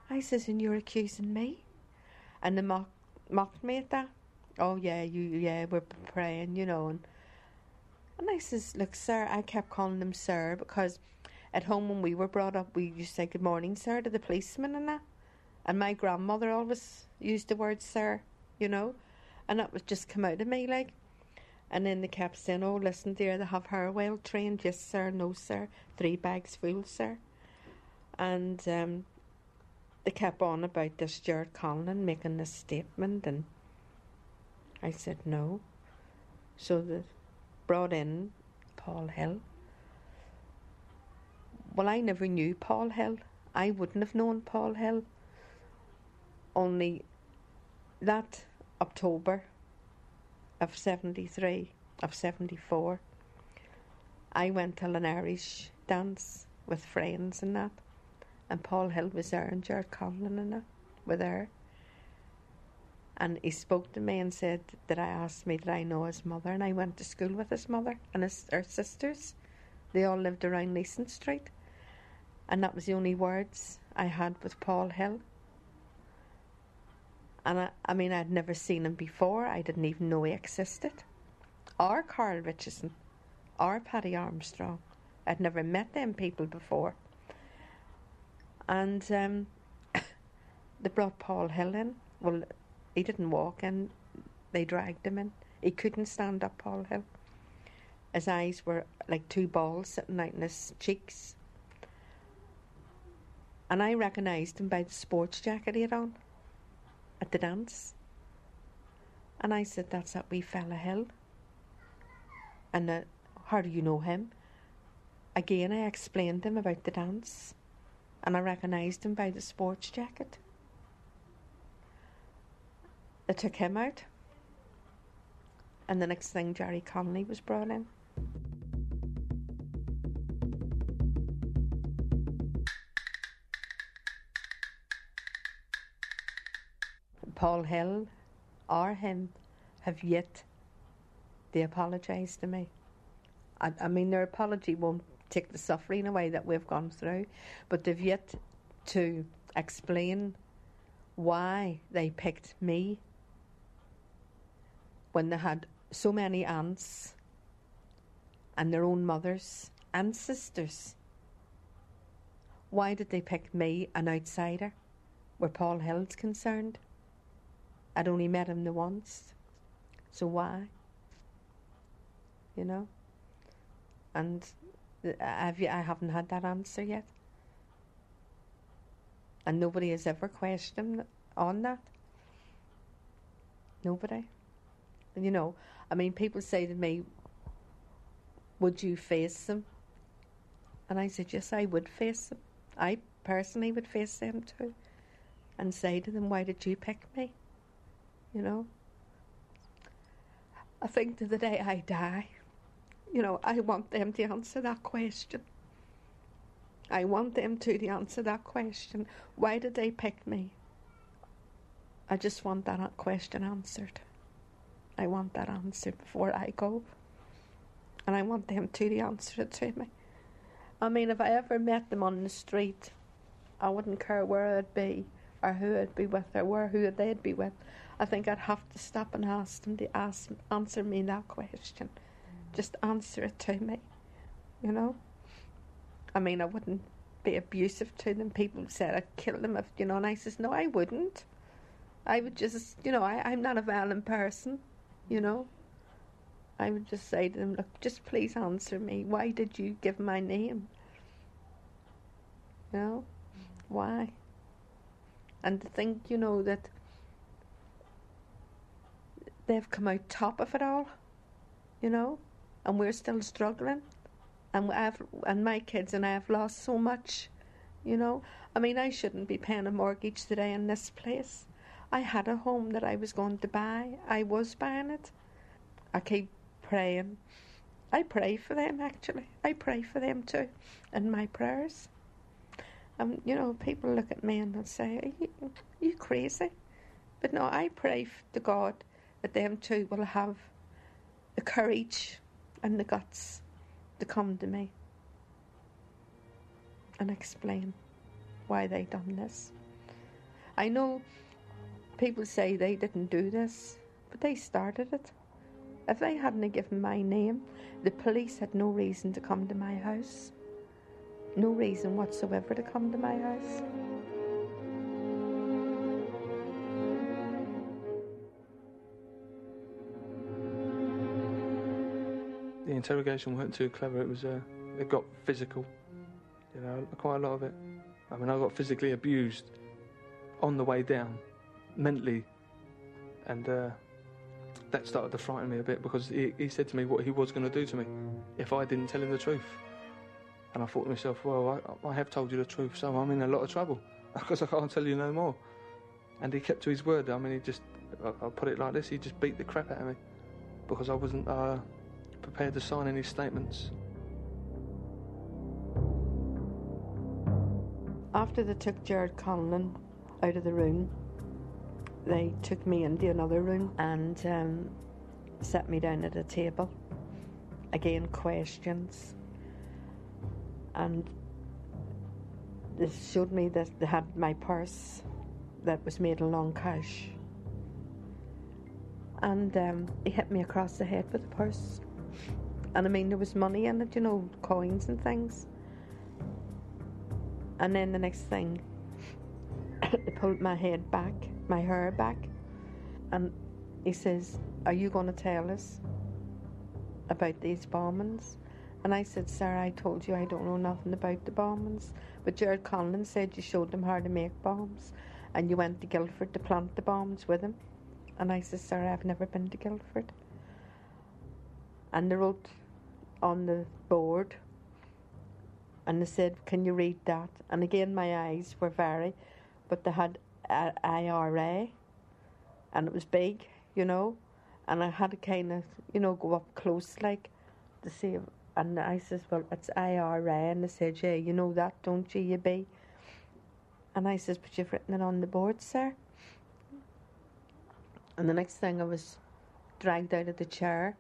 I 0.10 0.20
says, 0.20 0.48
and 0.48 0.62
you're 0.62 0.76
accusing 0.76 1.34
me? 1.34 1.64
And 2.42 2.58
they 2.58 2.62
mock, 2.62 2.90
mocked 3.30 3.64
me 3.64 3.78
at 3.78 3.90
that. 3.92 4.10
Oh, 4.60 4.76
yeah, 4.76 5.04
you, 5.04 5.22
yeah, 5.22 5.66
we're 5.70 5.82
praying, 6.14 6.56
you 6.56 6.66
know. 6.66 6.90
And, 6.90 7.00
and 8.20 8.30
I 8.30 8.40
says, 8.40 8.76
look, 8.76 8.96
sir, 8.96 9.28
I 9.30 9.42
kept 9.42 9.70
calling 9.70 10.00
them 10.00 10.14
sir 10.14 10.56
because 10.58 11.00
at 11.54 11.64
home 11.64 11.90
when 11.90 12.02
we 12.02 12.16
were 12.16 12.28
brought 12.28 12.56
up, 12.56 12.76
we 12.76 12.86
used 12.86 13.10
to 13.10 13.16
say 13.16 13.26
good 13.26 13.42
morning, 13.42 13.76
sir, 13.76 14.02
to 14.02 14.10
the 14.10 14.20
policeman 14.20 14.76
and 14.76 14.88
that. 14.88 15.02
And 15.66 15.78
my 15.78 15.94
grandmother 15.94 16.52
always 16.52 17.08
used 17.20 17.50
the 17.50 17.56
word 17.56 17.82
sir, 17.82 18.22
you 18.60 18.68
know, 18.68 18.96
and 19.48 19.60
that 19.60 19.74
was 19.74 19.82
just 19.84 20.10
come 20.10 20.26
out 20.26 20.42
of 20.42 20.48
me 20.48 20.68
like. 20.68 20.90
And 21.70 21.86
then 21.86 22.02
they 22.02 22.08
kept 22.10 22.38
saying, 22.38 22.64
"Oh, 22.64 22.76
listen, 22.76 23.14
dear, 23.14 23.38
they 23.38 23.46
have 23.46 23.68
her 23.68 23.92
well 23.92 24.20
trained. 24.24 24.62
Yes, 24.64 24.80
sir. 24.80 25.10
No, 25.10 25.32
sir. 25.32 25.70
Three 25.98 26.18
bags 26.18 26.56
full, 26.56 26.84
sir." 26.84 27.18
And 28.20 28.62
um, 28.68 29.06
they 30.04 30.12
kept 30.12 30.42
on 30.42 30.64
about 30.64 30.98
this 30.98 31.20
Gerard 31.20 31.54
Conlon 31.54 32.04
making 32.04 32.38
this 32.38 32.52
statement, 32.52 33.26
and 33.26 33.46
I 34.84 34.92
said 34.92 35.20
no. 35.26 35.62
So 36.58 36.82
they 36.82 37.04
brought 37.68 37.94
in 37.94 38.32
Paul 38.76 39.08
Hill, 39.08 39.40
well, 41.76 41.88
I 41.88 42.02
never 42.02 42.28
knew 42.28 42.56
Paul 42.56 42.90
Hill. 42.90 43.18
I 43.56 43.72
wouldn't 43.72 44.04
have 44.04 44.16
known 44.16 44.42
Paul 44.42 44.74
Hill. 44.74 45.04
Only 46.56 47.04
that 48.02 48.44
October 48.82 49.44
of 50.60 50.78
73, 50.78 51.70
of 52.04 52.14
74, 52.14 53.00
I 54.34 54.50
went 54.50 54.78
to 54.78 54.86
an 54.86 55.06
Irish 55.06 55.72
dance 55.88 56.46
with 56.68 56.86
friends 56.86 57.42
and 57.42 57.56
that, 57.56 57.72
and 58.50 58.64
Paul 58.64 58.90
Hill 58.90 59.12
was 59.14 59.32
there, 59.32 59.48
and 59.48 59.64
Jared 59.64 59.92
Conlon 59.92 60.40
and 60.40 60.54
that 60.54 60.64
were 61.06 61.18
there. 61.18 61.50
And 63.18 63.40
he 63.44 63.52
spoke 63.52 63.94
to 63.94 64.00
me 64.00 64.20
and 64.20 64.34
said 64.34 64.62
that 64.88 65.00
I 65.00 65.08
asked 65.08 65.46
me 65.46 65.58
did 65.58 65.70
I 65.70 65.84
know 65.84 66.06
his 66.06 66.26
mother, 66.26 66.52
and 66.52 66.64
I 66.64 66.74
went 66.74 66.98
to 66.98 67.04
school 67.04 67.30
with 67.34 67.50
his 67.50 67.70
mother 67.70 67.98
and 68.14 68.24
his 68.24 68.46
her 68.52 68.64
sisters. 68.64 69.36
They 69.94 70.04
all 70.06 70.18
lived 70.18 70.46
around 70.46 70.74
Leeson 70.74 71.08
Street, 71.08 71.50
and 72.52 72.62
that 72.62 72.76
was 72.76 72.86
the 72.86 72.94
only 72.94 73.16
words 73.16 73.80
I 73.96 74.06
had 74.06 74.36
with 74.44 74.60
Paul 74.60 74.90
Hill. 74.90 75.22
And 77.46 77.60
I, 77.62 77.70
I 77.86 77.94
mean, 77.94 78.12
I'd 78.12 78.30
never 78.30 78.54
seen 78.54 78.86
him 78.86 78.94
before. 78.94 79.48
I 79.48 79.62
didn't 79.62 79.86
even 79.86 80.10
know 80.10 80.24
he 80.24 80.34
existed. 80.34 80.92
Or 81.80 82.04
Carole 82.04 82.42
Richardson, 82.42 82.92
or 83.58 83.80
Paddy 83.80 84.18
Armstrong. 84.18 84.80
I'd 85.26 85.40
never 85.40 85.64
met 85.64 85.94
them 85.94 86.14
people 86.14 86.46
before. 86.46 86.94
And 88.68 89.10
um, 89.12 89.48
they 89.96 90.90
brought 90.94 91.18
Paul 91.20 91.48
Hill 91.48 91.74
in. 91.74 91.96
Well, 92.20 92.44
he 92.94 93.02
didn't 93.02 93.32
walk 93.32 93.64
in, 93.64 93.90
they 94.52 94.66
dragged 94.66 95.08
him 95.08 95.18
in. 95.18 95.32
He 95.62 95.72
couldn't 95.72 96.08
stand 96.08 96.44
up, 96.44 96.58
Paul 96.58 96.86
Hill. 96.90 97.06
His 98.14 98.28
eyes 98.28 98.66
were 98.66 98.86
like 99.08 99.30
two 99.30 99.48
balls 99.48 99.88
sitting 99.88 100.20
out 100.20 100.34
in 100.34 100.42
his 100.42 100.74
cheeks. 100.80 101.36
And 103.72 103.82
I 103.82 103.94
recognised 103.94 104.60
him 104.60 104.68
by 104.68 104.84
the 104.84 104.92
sports 104.92 105.40
jacket 105.40 105.76
he 105.76 105.82
had 105.82 105.94
on 105.94 106.14
at 107.22 107.32
the 107.32 107.38
dance. 107.38 107.94
And 109.40 109.54
I 109.54 109.64
said, 109.64 109.90
That's 109.90 110.12
that 110.12 110.26
wee 110.30 110.42
fella 110.42 110.76
Hill. 110.76 111.06
And 112.74 112.90
uh, 112.90 113.02
how 113.46 113.62
do 113.62 113.70
you 113.70 113.82
know 113.82 114.00
him? 114.00 114.32
Again, 115.38 115.72
I 115.72 115.86
explained 115.86 116.44
to 116.44 116.50
him 116.50 116.58
about 116.58 116.84
the 116.84 116.92
dance, 116.92 117.54
and 118.26 118.36
I 118.36 118.42
recognised 118.42 119.06
him 119.06 119.14
by 119.14 119.30
the 119.30 119.40
sports 119.40 119.90
jacket. 119.90 120.38
They 123.28 123.34
took 123.34 123.56
him 123.56 123.78
out, 123.78 124.04
and 125.88 126.02
the 126.02 126.08
next 126.08 126.32
thing, 126.32 126.54
Gerry 126.54 126.84
Conlon 126.86 127.30
was 127.30 127.40
brought 127.40 127.70
in. 127.70 127.86
Paul 137.42 137.64
Hill 137.64 138.06
or 138.70 138.94
him 138.94 139.30
have 139.80 140.04
yet 140.04 140.44
they 141.54 141.64
apologise 141.64 142.38
to 142.38 142.46
me. 142.46 142.68
I, 143.60 143.74
I 143.82 143.88
mean, 143.88 144.12
their 144.12 144.22
apology 144.22 144.76
won't 144.76 145.02
take 145.32 145.52
the 145.52 145.58
suffering 145.58 146.06
away 146.06 146.30
that 146.30 146.46
we've 146.46 146.68
gone 146.68 146.92
through, 146.92 147.26
but 147.68 147.84
they've 147.84 148.00
yet 148.00 148.36
to 148.88 149.26
explain 149.56 150.36
why 151.16 151.80
they 151.90 152.12
picked 152.12 152.54
me 152.62 153.00
when 155.12 155.32
they 155.32 155.38
had 155.38 155.66
so 155.90 156.12
many 156.12 156.46
aunts 156.46 157.16
and 158.56 158.72
their 158.72 158.84
own 158.84 159.04
mothers 159.04 159.72
and 159.96 160.16
sisters. 160.16 160.94
Why 162.70 162.94
did 162.94 163.10
they 163.10 163.22
pick 163.22 163.52
me, 163.52 163.90
an 163.96 164.08
outsider, 164.08 164.74
where 165.40 165.50
Paul 165.50 165.80
Hill's 165.80 166.16
concerned? 166.16 166.78
I'd 167.96 168.08
only 168.08 168.28
met 168.28 168.48
him 168.48 168.64
the 168.64 168.72
once, 168.72 169.34
so 170.12 170.28
why? 170.28 170.64
You 172.56 172.66
know? 172.66 172.88
And 174.14 174.46
you, 175.04 175.16
I 175.22 175.82
haven't 175.82 176.10
had 176.10 176.30
that 176.30 176.46
answer 176.46 176.84
yet. 176.84 177.06
And 179.46 179.60
nobody 179.60 179.90
has 179.90 180.06
ever 180.06 180.28
questioned 180.28 181.04
on 181.36 181.62
that. 181.64 181.80
Nobody. 183.84 184.24
And 185.16 185.26
you 185.26 185.32
know, 185.32 185.56
I 185.90 185.96
mean, 185.96 186.14
people 186.14 186.42
say 186.42 186.66
to 186.66 186.76
me, 186.76 187.04
Would 188.60 188.84
you 188.84 188.96
face 188.96 189.46
them? 189.46 189.66
And 190.90 191.00
I 191.00 191.08
said, 191.08 191.34
Yes, 191.34 191.52
I 191.52 191.66
would 191.66 191.90
face 191.90 192.28
them. 192.28 192.38
I 192.78 193.00
personally 193.24 193.72
would 193.72 193.88
face 193.88 194.18
them 194.18 194.44
too. 194.44 194.74
And 195.58 195.74
say 195.74 196.00
to 196.00 196.12
them, 196.12 196.30
Why 196.30 196.44
did 196.44 196.66
you 196.66 196.76
pick 196.76 197.06
me? 197.16 197.32
You 198.34 198.42
know? 198.42 198.66
I 200.82 200.88
think 200.88 201.18
to 201.20 201.26
the 201.26 201.38
day 201.38 201.60
I 201.60 201.84
die, 201.86 202.28
you 203.14 203.22
know, 203.22 203.40
I 203.44 203.60
want 203.60 203.92
them 203.92 204.14
to 204.14 204.24
answer 204.24 204.62
that 204.62 204.82
question. 204.84 205.42
I 206.90 207.06
want 207.06 207.36
them 207.36 207.58
to, 207.58 207.78
to 207.78 207.88
answer 207.88 208.22
that 208.24 208.44
question. 208.44 209.06
Why 209.36 209.60
did 209.60 209.76
they 209.76 209.92
pick 209.92 210.26
me? 210.26 210.50
I 212.10 212.18
just 212.18 212.44
want 212.44 212.66
that 212.66 212.98
question 212.98 213.44
answered. 213.44 214.02
I 214.98 215.08
want 215.08 215.34
that 215.34 215.50
answer 215.50 215.92
before 215.92 216.36
I 216.36 216.54
go. 216.56 216.84
And 218.06 218.16
I 218.16 218.22
want 218.24 218.48
them 218.48 218.68
to, 218.68 218.90
to 218.90 218.98
answer 219.00 219.44
it 219.44 219.52
to 219.54 219.72
me. 219.78 219.88
I 220.82 220.90
mean, 220.90 221.10
if 221.12 221.22
I 221.22 221.30
ever 221.30 221.60
met 221.60 221.90
them 221.90 222.04
on 222.04 222.24
the 222.24 222.30
street, 222.30 222.92
I 223.62 223.70
wouldn't 223.70 224.00
care 224.00 224.26
where 224.26 224.58
I'd 224.58 224.74
be 224.74 225.06
or 225.44 225.54
who 225.54 225.80
I'd 225.80 225.96
be 225.96 226.08
with 226.08 226.26
or 226.34 226.44
where 226.44 226.68
who 226.68 226.90
they'd 226.90 227.22
be 227.22 227.34
with. 227.34 227.54
I 228.02 228.06
think 228.06 228.28
I'd 228.28 228.40
have 228.40 228.68
to 228.70 228.80
stop 228.80 229.14
and 229.14 229.24
ask 229.24 229.62
them 229.62 229.78
to 229.78 229.96
ask, 229.96 230.32
answer 230.50 230.84
me 230.84 231.04
that 231.04 231.28
question 231.28 231.88
mm. 231.88 232.56
just 232.56 232.76
answer 232.82 233.26
it 233.26 233.38
to 233.38 233.54
me, 233.54 233.80
you 234.64 234.72
know. 234.72 234.96
I 236.16 236.20
mean, 236.20 236.42
I 236.42 236.46
wouldn't 236.46 236.82
be 237.24 237.36
abusive 237.36 237.96
to 238.00 238.16
them. 238.16 238.32
People 238.32 238.66
said 238.70 238.96
I'd 238.96 239.16
kill 239.18 239.38
them 239.38 239.56
if, 239.56 239.66
you 239.78 239.86
know, 239.86 239.98
and 239.98 240.08
I 240.08 240.16
says, 240.16 240.40
no, 240.40 240.52
I 240.52 240.66
wouldn't. 240.66 241.26
I 242.08 242.22
would 242.22 242.36
just, 242.36 242.78
you 242.84 242.92
know, 242.92 243.04
I, 243.04 243.22
I'm 243.24 243.44
not 243.44 243.60
a 243.60 243.62
violent 243.62 244.06
person, 244.06 244.58
you 245.08 245.22
know. 245.22 245.46
I 246.58 246.72
would 246.72 246.88
just 246.88 247.08
say 247.08 247.30
to 247.30 247.38
them, 247.38 247.54
look, 247.54 247.68
just 247.82 248.04
please 248.06 248.36
answer 248.36 248.80
me. 248.80 249.04
Why 249.04 249.30
did 249.30 249.60
you 249.60 249.78
give 249.82 250.00
my 250.00 250.20
name? 250.20 250.68
You 252.74 252.80
know, 252.80 253.04
mm. 253.38 253.44
why? 253.70 254.10
And 255.44 255.62
to 255.62 255.70
think, 255.70 256.02
you 256.10 256.18
know, 256.18 256.42
that 256.42 256.68
they've 259.52 259.70
come 259.70 259.88
out 259.88 260.08
top 260.10 260.40
of 260.40 260.56
it 260.56 260.62
all, 260.62 260.90
you 261.82 261.90
know 261.90 262.18
and 262.66 262.80
we're 262.80 262.92
still 262.92 263.22
struggling. 263.22 263.82
And 264.54 264.72
I've 264.72 265.02
and 265.26 265.44
my 265.44 265.60
kids 265.60 265.94
and 265.94 266.06
I 266.06 266.12
have 266.12 266.30
lost 266.30 266.64
so 266.64 266.78
much, 266.78 267.30
you 267.86 267.98
know. 267.98 268.22
I 268.56 268.60
mean, 268.60 268.78
I 268.78 268.90
shouldn't 268.90 269.28
be 269.28 269.38
paying 269.38 269.68
a 269.68 269.72
mortgage 269.72 270.26
today 270.26 270.52
in 270.54 270.68
this 270.68 270.90
place. 270.90 271.46
I 271.92 272.02
had 272.02 272.28
a 272.28 272.38
home 272.38 272.72
that 272.72 272.84
I 272.84 272.96
was 272.96 273.14
going 273.14 273.38
to 273.40 273.48
buy. 273.48 273.98
I 274.08 274.24
was 274.24 274.56
buying 274.56 274.90
it. 274.90 275.12
I 275.94 276.00
keep 276.00 276.30
praying. 276.62 277.18
I 277.94 278.04
pray 278.04 278.38
for 278.38 278.56
them 278.56 278.80
actually. 278.80 279.28
I 279.44 279.54
pray 279.54 279.82
for 279.82 280.00
them 280.00 280.24
too, 280.24 280.50
in 280.94 281.12
my 281.12 281.28
prayers. 281.28 281.88
And 283.00 283.22
you 283.26 283.36
know, 283.36 283.56
people 283.60 283.94
look 283.94 284.12
at 284.12 284.24
me 284.24 284.40
and 284.40 284.54
they 284.54 284.64
say, 284.66 285.00
"Are 285.02 285.12
you, 285.20 285.30
are 285.42 285.86
you 285.86 285.96
crazy?" 285.96 286.50
But 287.22 287.34
no, 287.34 287.44
I 287.44 287.70
pray 287.76 288.08
to 288.34 288.40
God 288.40 288.76
that 289.22 289.34
them 289.34 289.58
too 289.58 289.88
will 289.90 290.04
have 290.04 290.36
the 291.36 291.42
courage 291.42 292.20
and 292.64 292.80
the 292.80 292.84
guts 292.84 293.42
to 294.00 294.06
come 294.06 294.38
to 294.38 294.48
me 294.48 294.70
and 297.00 297.10
explain 297.10 297.74
why 298.48 298.68
they 298.68 298.84
done 298.84 299.16
this. 299.16 299.52
I 300.58 300.70
know 300.70 301.02
people 301.98 302.26
say 302.26 302.56
they 302.56 302.76
didn't 302.76 303.10
do 303.10 303.30
this, 303.30 303.78
but 304.10 304.22
they 304.22 304.36
started 304.36 304.92
it. 304.92 305.12
If 305.88 306.00
they 306.00 306.16
hadn't 306.18 306.50
given 306.50 306.82
my 306.82 307.02
name, 307.02 307.42
the 307.84 307.92
police 307.92 308.38
had 308.38 308.54
no 308.54 308.70
reason 308.70 309.14
to 309.14 309.20
come 309.20 309.48
to 309.48 309.56
my 309.56 309.76
house. 309.76 310.32
No 311.36 311.50
reason 311.50 311.96
whatsoever 311.96 312.54
to 312.54 312.62
come 312.62 312.92
to 312.92 312.98
my 312.98 313.18
house. 313.18 313.62
Interrogation 322.82 323.38
weren't 323.38 323.54
too 323.54 323.70
clever. 323.70 324.02
It 324.02 324.10
was 324.10 324.26
uh, 324.26 324.40
it 324.80 324.90
got 324.90 325.04
physical. 325.26 325.64
You 326.56 326.62
know, 326.62 326.88
quite 326.98 327.18
a 327.18 327.20
lot 327.20 327.34
of 327.34 327.44
it. 327.44 327.54
I 328.12 328.18
mean, 328.18 328.30
I 328.30 328.38
got 328.38 328.56
physically 328.56 328.92
abused 328.92 329.46
on 330.42 330.58
the 330.58 330.64
way 330.64 330.82
down, 330.82 331.18
mentally, 331.78 332.26
and 333.28 333.48
uh, 333.48 333.70
that 334.72 334.88
started 334.88 335.12
to 335.12 335.18
frighten 335.18 335.50
me 335.50 335.60
a 335.60 335.64
bit 335.64 335.84
because 335.84 336.08
he, 336.08 336.34
he 336.38 336.50
said 336.50 336.68
to 336.70 336.76
me 336.76 336.86
what 336.86 337.04
he 337.04 337.12
was 337.12 337.32
going 337.32 337.48
to 337.50 337.54
do 337.54 337.66
to 337.68 337.76
me 337.76 337.86
if 338.38 338.52
I 338.52 338.66
didn't 338.66 338.88
tell 338.88 339.02
him 339.02 339.12
the 339.12 339.18
truth. 339.18 339.50
And 340.54 340.64
I 340.64 340.66
thought 340.66 340.84
to 340.86 340.90
myself, 340.90 341.24
well, 341.24 341.62
I, 341.86 341.88
I 341.88 341.94
have 341.94 342.10
told 342.10 342.32
you 342.32 342.38
the 342.38 342.46
truth, 342.46 342.76
so 342.76 342.98
I'm 342.98 343.12
in 343.12 343.22
a 343.22 343.28
lot 343.28 343.42
of 343.44 343.50
trouble 343.50 343.80
because 344.14 344.42
I 344.42 344.48
can't 344.48 344.70
tell 344.70 344.86
you 344.86 344.96
no 344.96 345.14
more. 345.14 345.36
And 346.22 346.34
he 346.34 346.40
kept 346.40 346.64
to 346.64 346.70
his 346.70 346.86
word. 346.86 347.10
I 347.10 347.18
mean, 347.20 347.34
he 347.34 347.40
just, 347.40 347.62
I'll 348.04 348.32
put 348.32 348.50
it 348.50 348.60
like 348.60 348.74
this, 348.74 348.90
he 348.90 348.98
just 348.98 349.18
beat 349.20 349.38
the 349.38 349.44
crap 349.44 349.72
out 349.72 349.82
of 349.82 349.88
me 349.88 349.96
because 350.68 350.90
I 350.90 350.96
wasn't. 350.96 351.28
Uh, 351.28 351.58
prepared 352.22 352.54
to 352.54 352.62
sign 352.62 352.88
any 352.88 353.04
statements. 353.04 353.72
After 358.14 358.44
they 358.44 358.54
took 358.56 358.84
Gerard 358.84 359.16
Conlon 359.16 359.74
out 360.22 360.36
of 360.36 360.44
the 360.44 360.52
room, 360.52 360.90
they 362.06 362.34
took 362.42 362.66
me 362.68 362.84
into 362.84 363.10
another 363.10 363.42
room 363.42 363.72
and 363.78 364.26
um, 364.26 364.70
sat 365.42 365.70
me 365.70 365.80
down 365.80 366.04
at 366.04 366.16
a 366.16 366.24
table. 366.24 366.70
Again, 367.74 368.08
questions. 368.08 369.16
And 370.76 371.10
they 372.78 372.90
showed 372.90 373.32
me 373.32 373.50
that 373.50 373.70
they 373.80 373.86
had 373.86 374.06
my 374.18 374.34
purse 374.36 375.04
that 375.64 375.84
was 375.86 376.00
made 376.00 376.20
in 376.20 376.32
long 376.32 376.54
cash. 376.54 377.08
And 379.22 379.56
um, 379.56 379.88
he 380.04 380.10
hit 380.10 380.32
me 380.32 380.42
across 380.42 380.78
the 380.78 380.86
head 380.86 381.06
with 381.12 381.22
the 381.22 381.36
purse. 381.36 381.82
And 382.74 382.86
I 382.86 382.90
mean, 382.90 383.10
there 383.10 383.18
was 383.18 383.36
money 383.36 383.66
in 383.66 383.82
it, 383.82 383.96
you 383.96 384.02
know, 384.02 384.30
coins 384.42 384.88
and 384.88 385.02
things. 385.02 385.46
And 387.60 387.76
then 387.76 387.92
the 387.92 388.00
next 388.00 388.22
thing, 388.22 388.62
they 389.92 390.12
pulled 390.16 390.42
my 390.42 390.56
head 390.56 390.90
back, 390.90 391.14
my 391.48 391.60
hair 391.60 391.92
back, 391.92 392.18
and 393.12 393.32
he 393.84 393.94
says, 393.94 394.40
Are 394.66 394.74
you 394.74 394.90
going 394.90 395.08
to 395.08 395.14
tell 395.14 395.52
us 395.52 395.82
about 397.10 397.40
these 397.42 397.66
bombings? 397.66 398.36
And 398.84 398.96
I 398.96 399.04
said, 399.04 399.30
Sir, 399.30 399.58
I 399.58 399.70
told 399.72 400.08
you 400.08 400.16
I 400.16 400.26
don't 400.26 400.46
know 400.46 400.58
nothing 400.58 400.94
about 400.94 401.24
the 401.26 401.32
bombings. 401.32 401.92
But 402.24 402.36
Gerard 402.36 402.64
Conlon 402.64 403.06
said 403.06 403.34
you 403.36 403.44
showed 403.44 403.72
them 403.72 403.84
how 403.84 404.00
to 404.00 404.10
make 404.10 404.42
bombs 404.42 404.92
and 405.34 405.50
you 405.50 405.58
went 405.58 405.82
to 405.82 405.88
Guildford 405.88 406.34
to 406.34 406.40
plant 406.40 406.76
the 406.76 406.82
bombs 406.82 407.28
with 407.28 407.42
him. 407.42 407.56
And 408.18 408.32
I 408.32 408.42
said, 408.42 408.60
Sir, 408.60 408.88
I've 408.88 409.06
never 409.06 409.26
been 409.26 409.50
to 409.50 409.58
Guildford. 409.58 410.12
And 411.94 412.10
they 412.10 412.16
wrote 412.16 412.48
on 413.22 413.46
the 413.46 413.66
board 413.90 414.36
and 415.86 416.02
they 416.02 416.06
said, 416.06 416.38
Can 416.46 416.66
you 416.66 416.74
read 416.74 416.98
that? 417.06 417.30
And 417.50 417.64
again, 417.64 417.94
my 417.94 418.16
eyes 418.16 418.56
were 418.60 418.70
very, 418.70 419.14
but 419.68 419.84
they 419.84 419.92
had 419.92 420.18
IRA 420.50 421.68
and 422.74 422.88
it 422.88 422.94
was 422.94 423.06
big, 423.06 423.48
you 423.76 423.86
know. 423.86 424.16
And 424.68 424.84
I 424.84 424.90
had 424.90 425.12
to 425.12 425.18
kind 425.18 425.52
of, 425.52 425.64
you 425.94 426.00
know, 426.00 426.14
go 426.14 426.34
up 426.34 426.46
close 426.56 426.96
like 427.02 427.30
to 427.82 427.90
see. 427.90 428.18
And 428.56 428.80
I 428.80 429.00
says, 429.00 429.22
Well, 429.30 429.44
it's 429.52 429.70
IRA. 429.76 430.52
And 430.52 430.64
they 430.64 430.68
said, 430.68 431.00
Yeah, 431.02 431.16
you 431.16 431.34
know 431.34 431.54
that, 431.54 431.74
don't 431.84 432.14
you, 432.14 432.22
you 432.22 432.38
be? 432.38 432.68
And 433.96 434.08
I 434.08 434.18
says, 434.18 434.38
But 434.38 434.58
you've 434.58 434.72
written 434.72 434.94
it 434.94 435.02
on 435.02 435.22
the 435.22 435.28
board, 435.28 435.62
sir. 435.62 435.94
And 438.18 438.30
the 438.30 438.34
next 438.34 438.56
thing 438.56 438.82
I 438.82 438.86
was 438.86 439.18
dragged 439.80 440.14
out 440.14 440.28
of 440.28 440.38
the 440.38 440.46
chair 440.46 440.96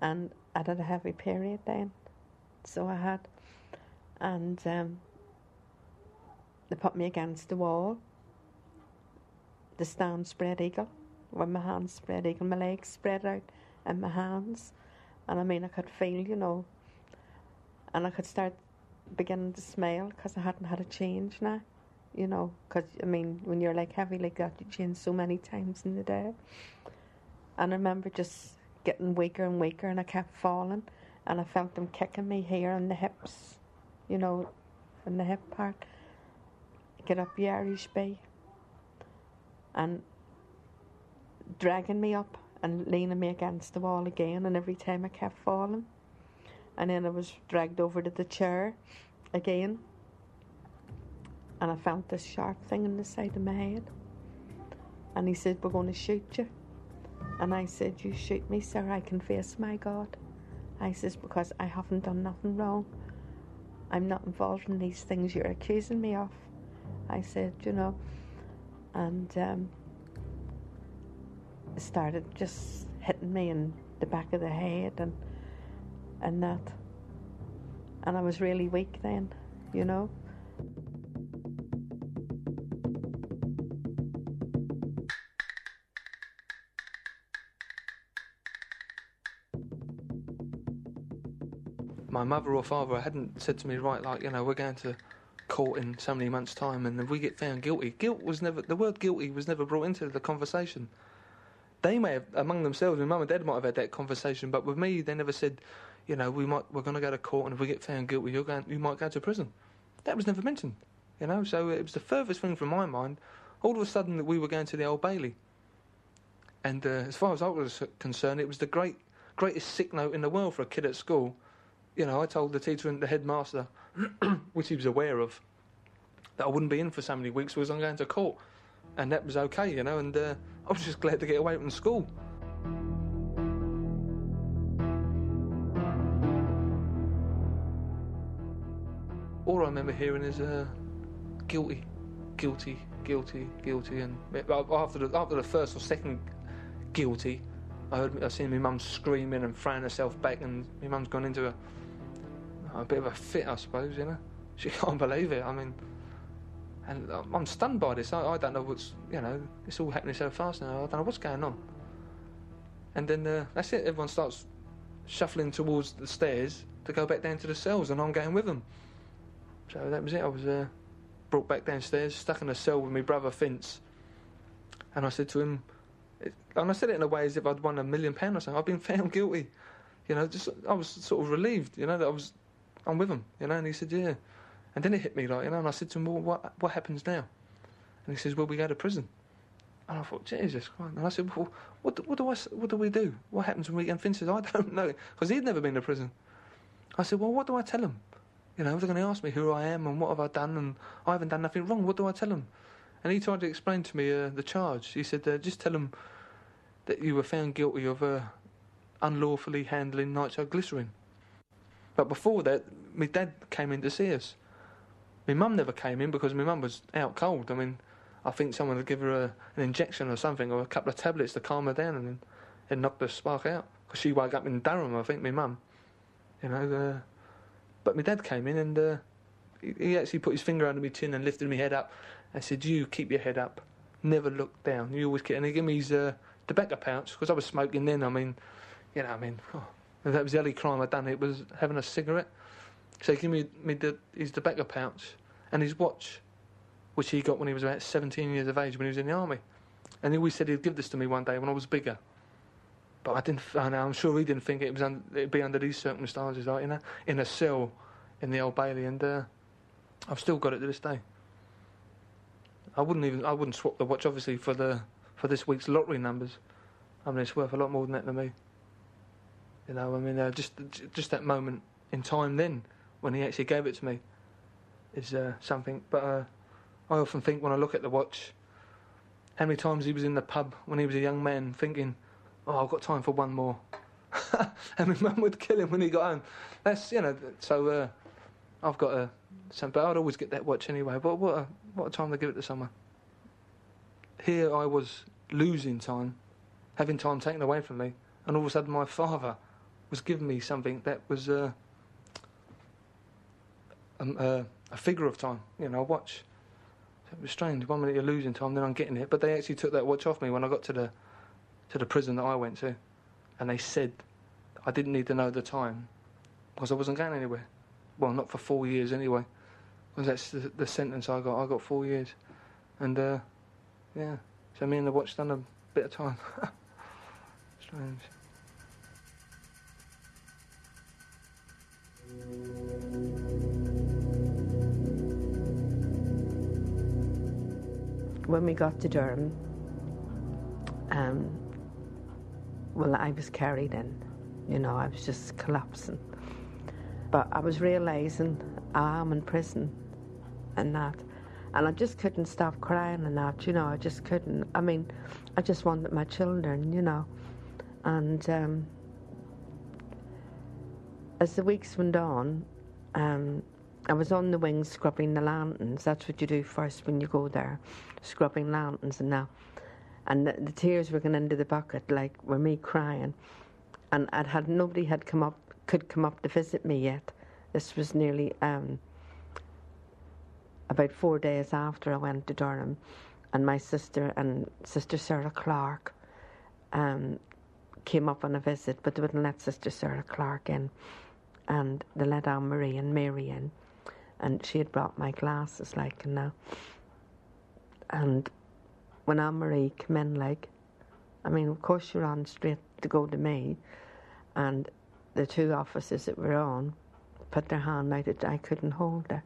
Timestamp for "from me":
297.60-297.92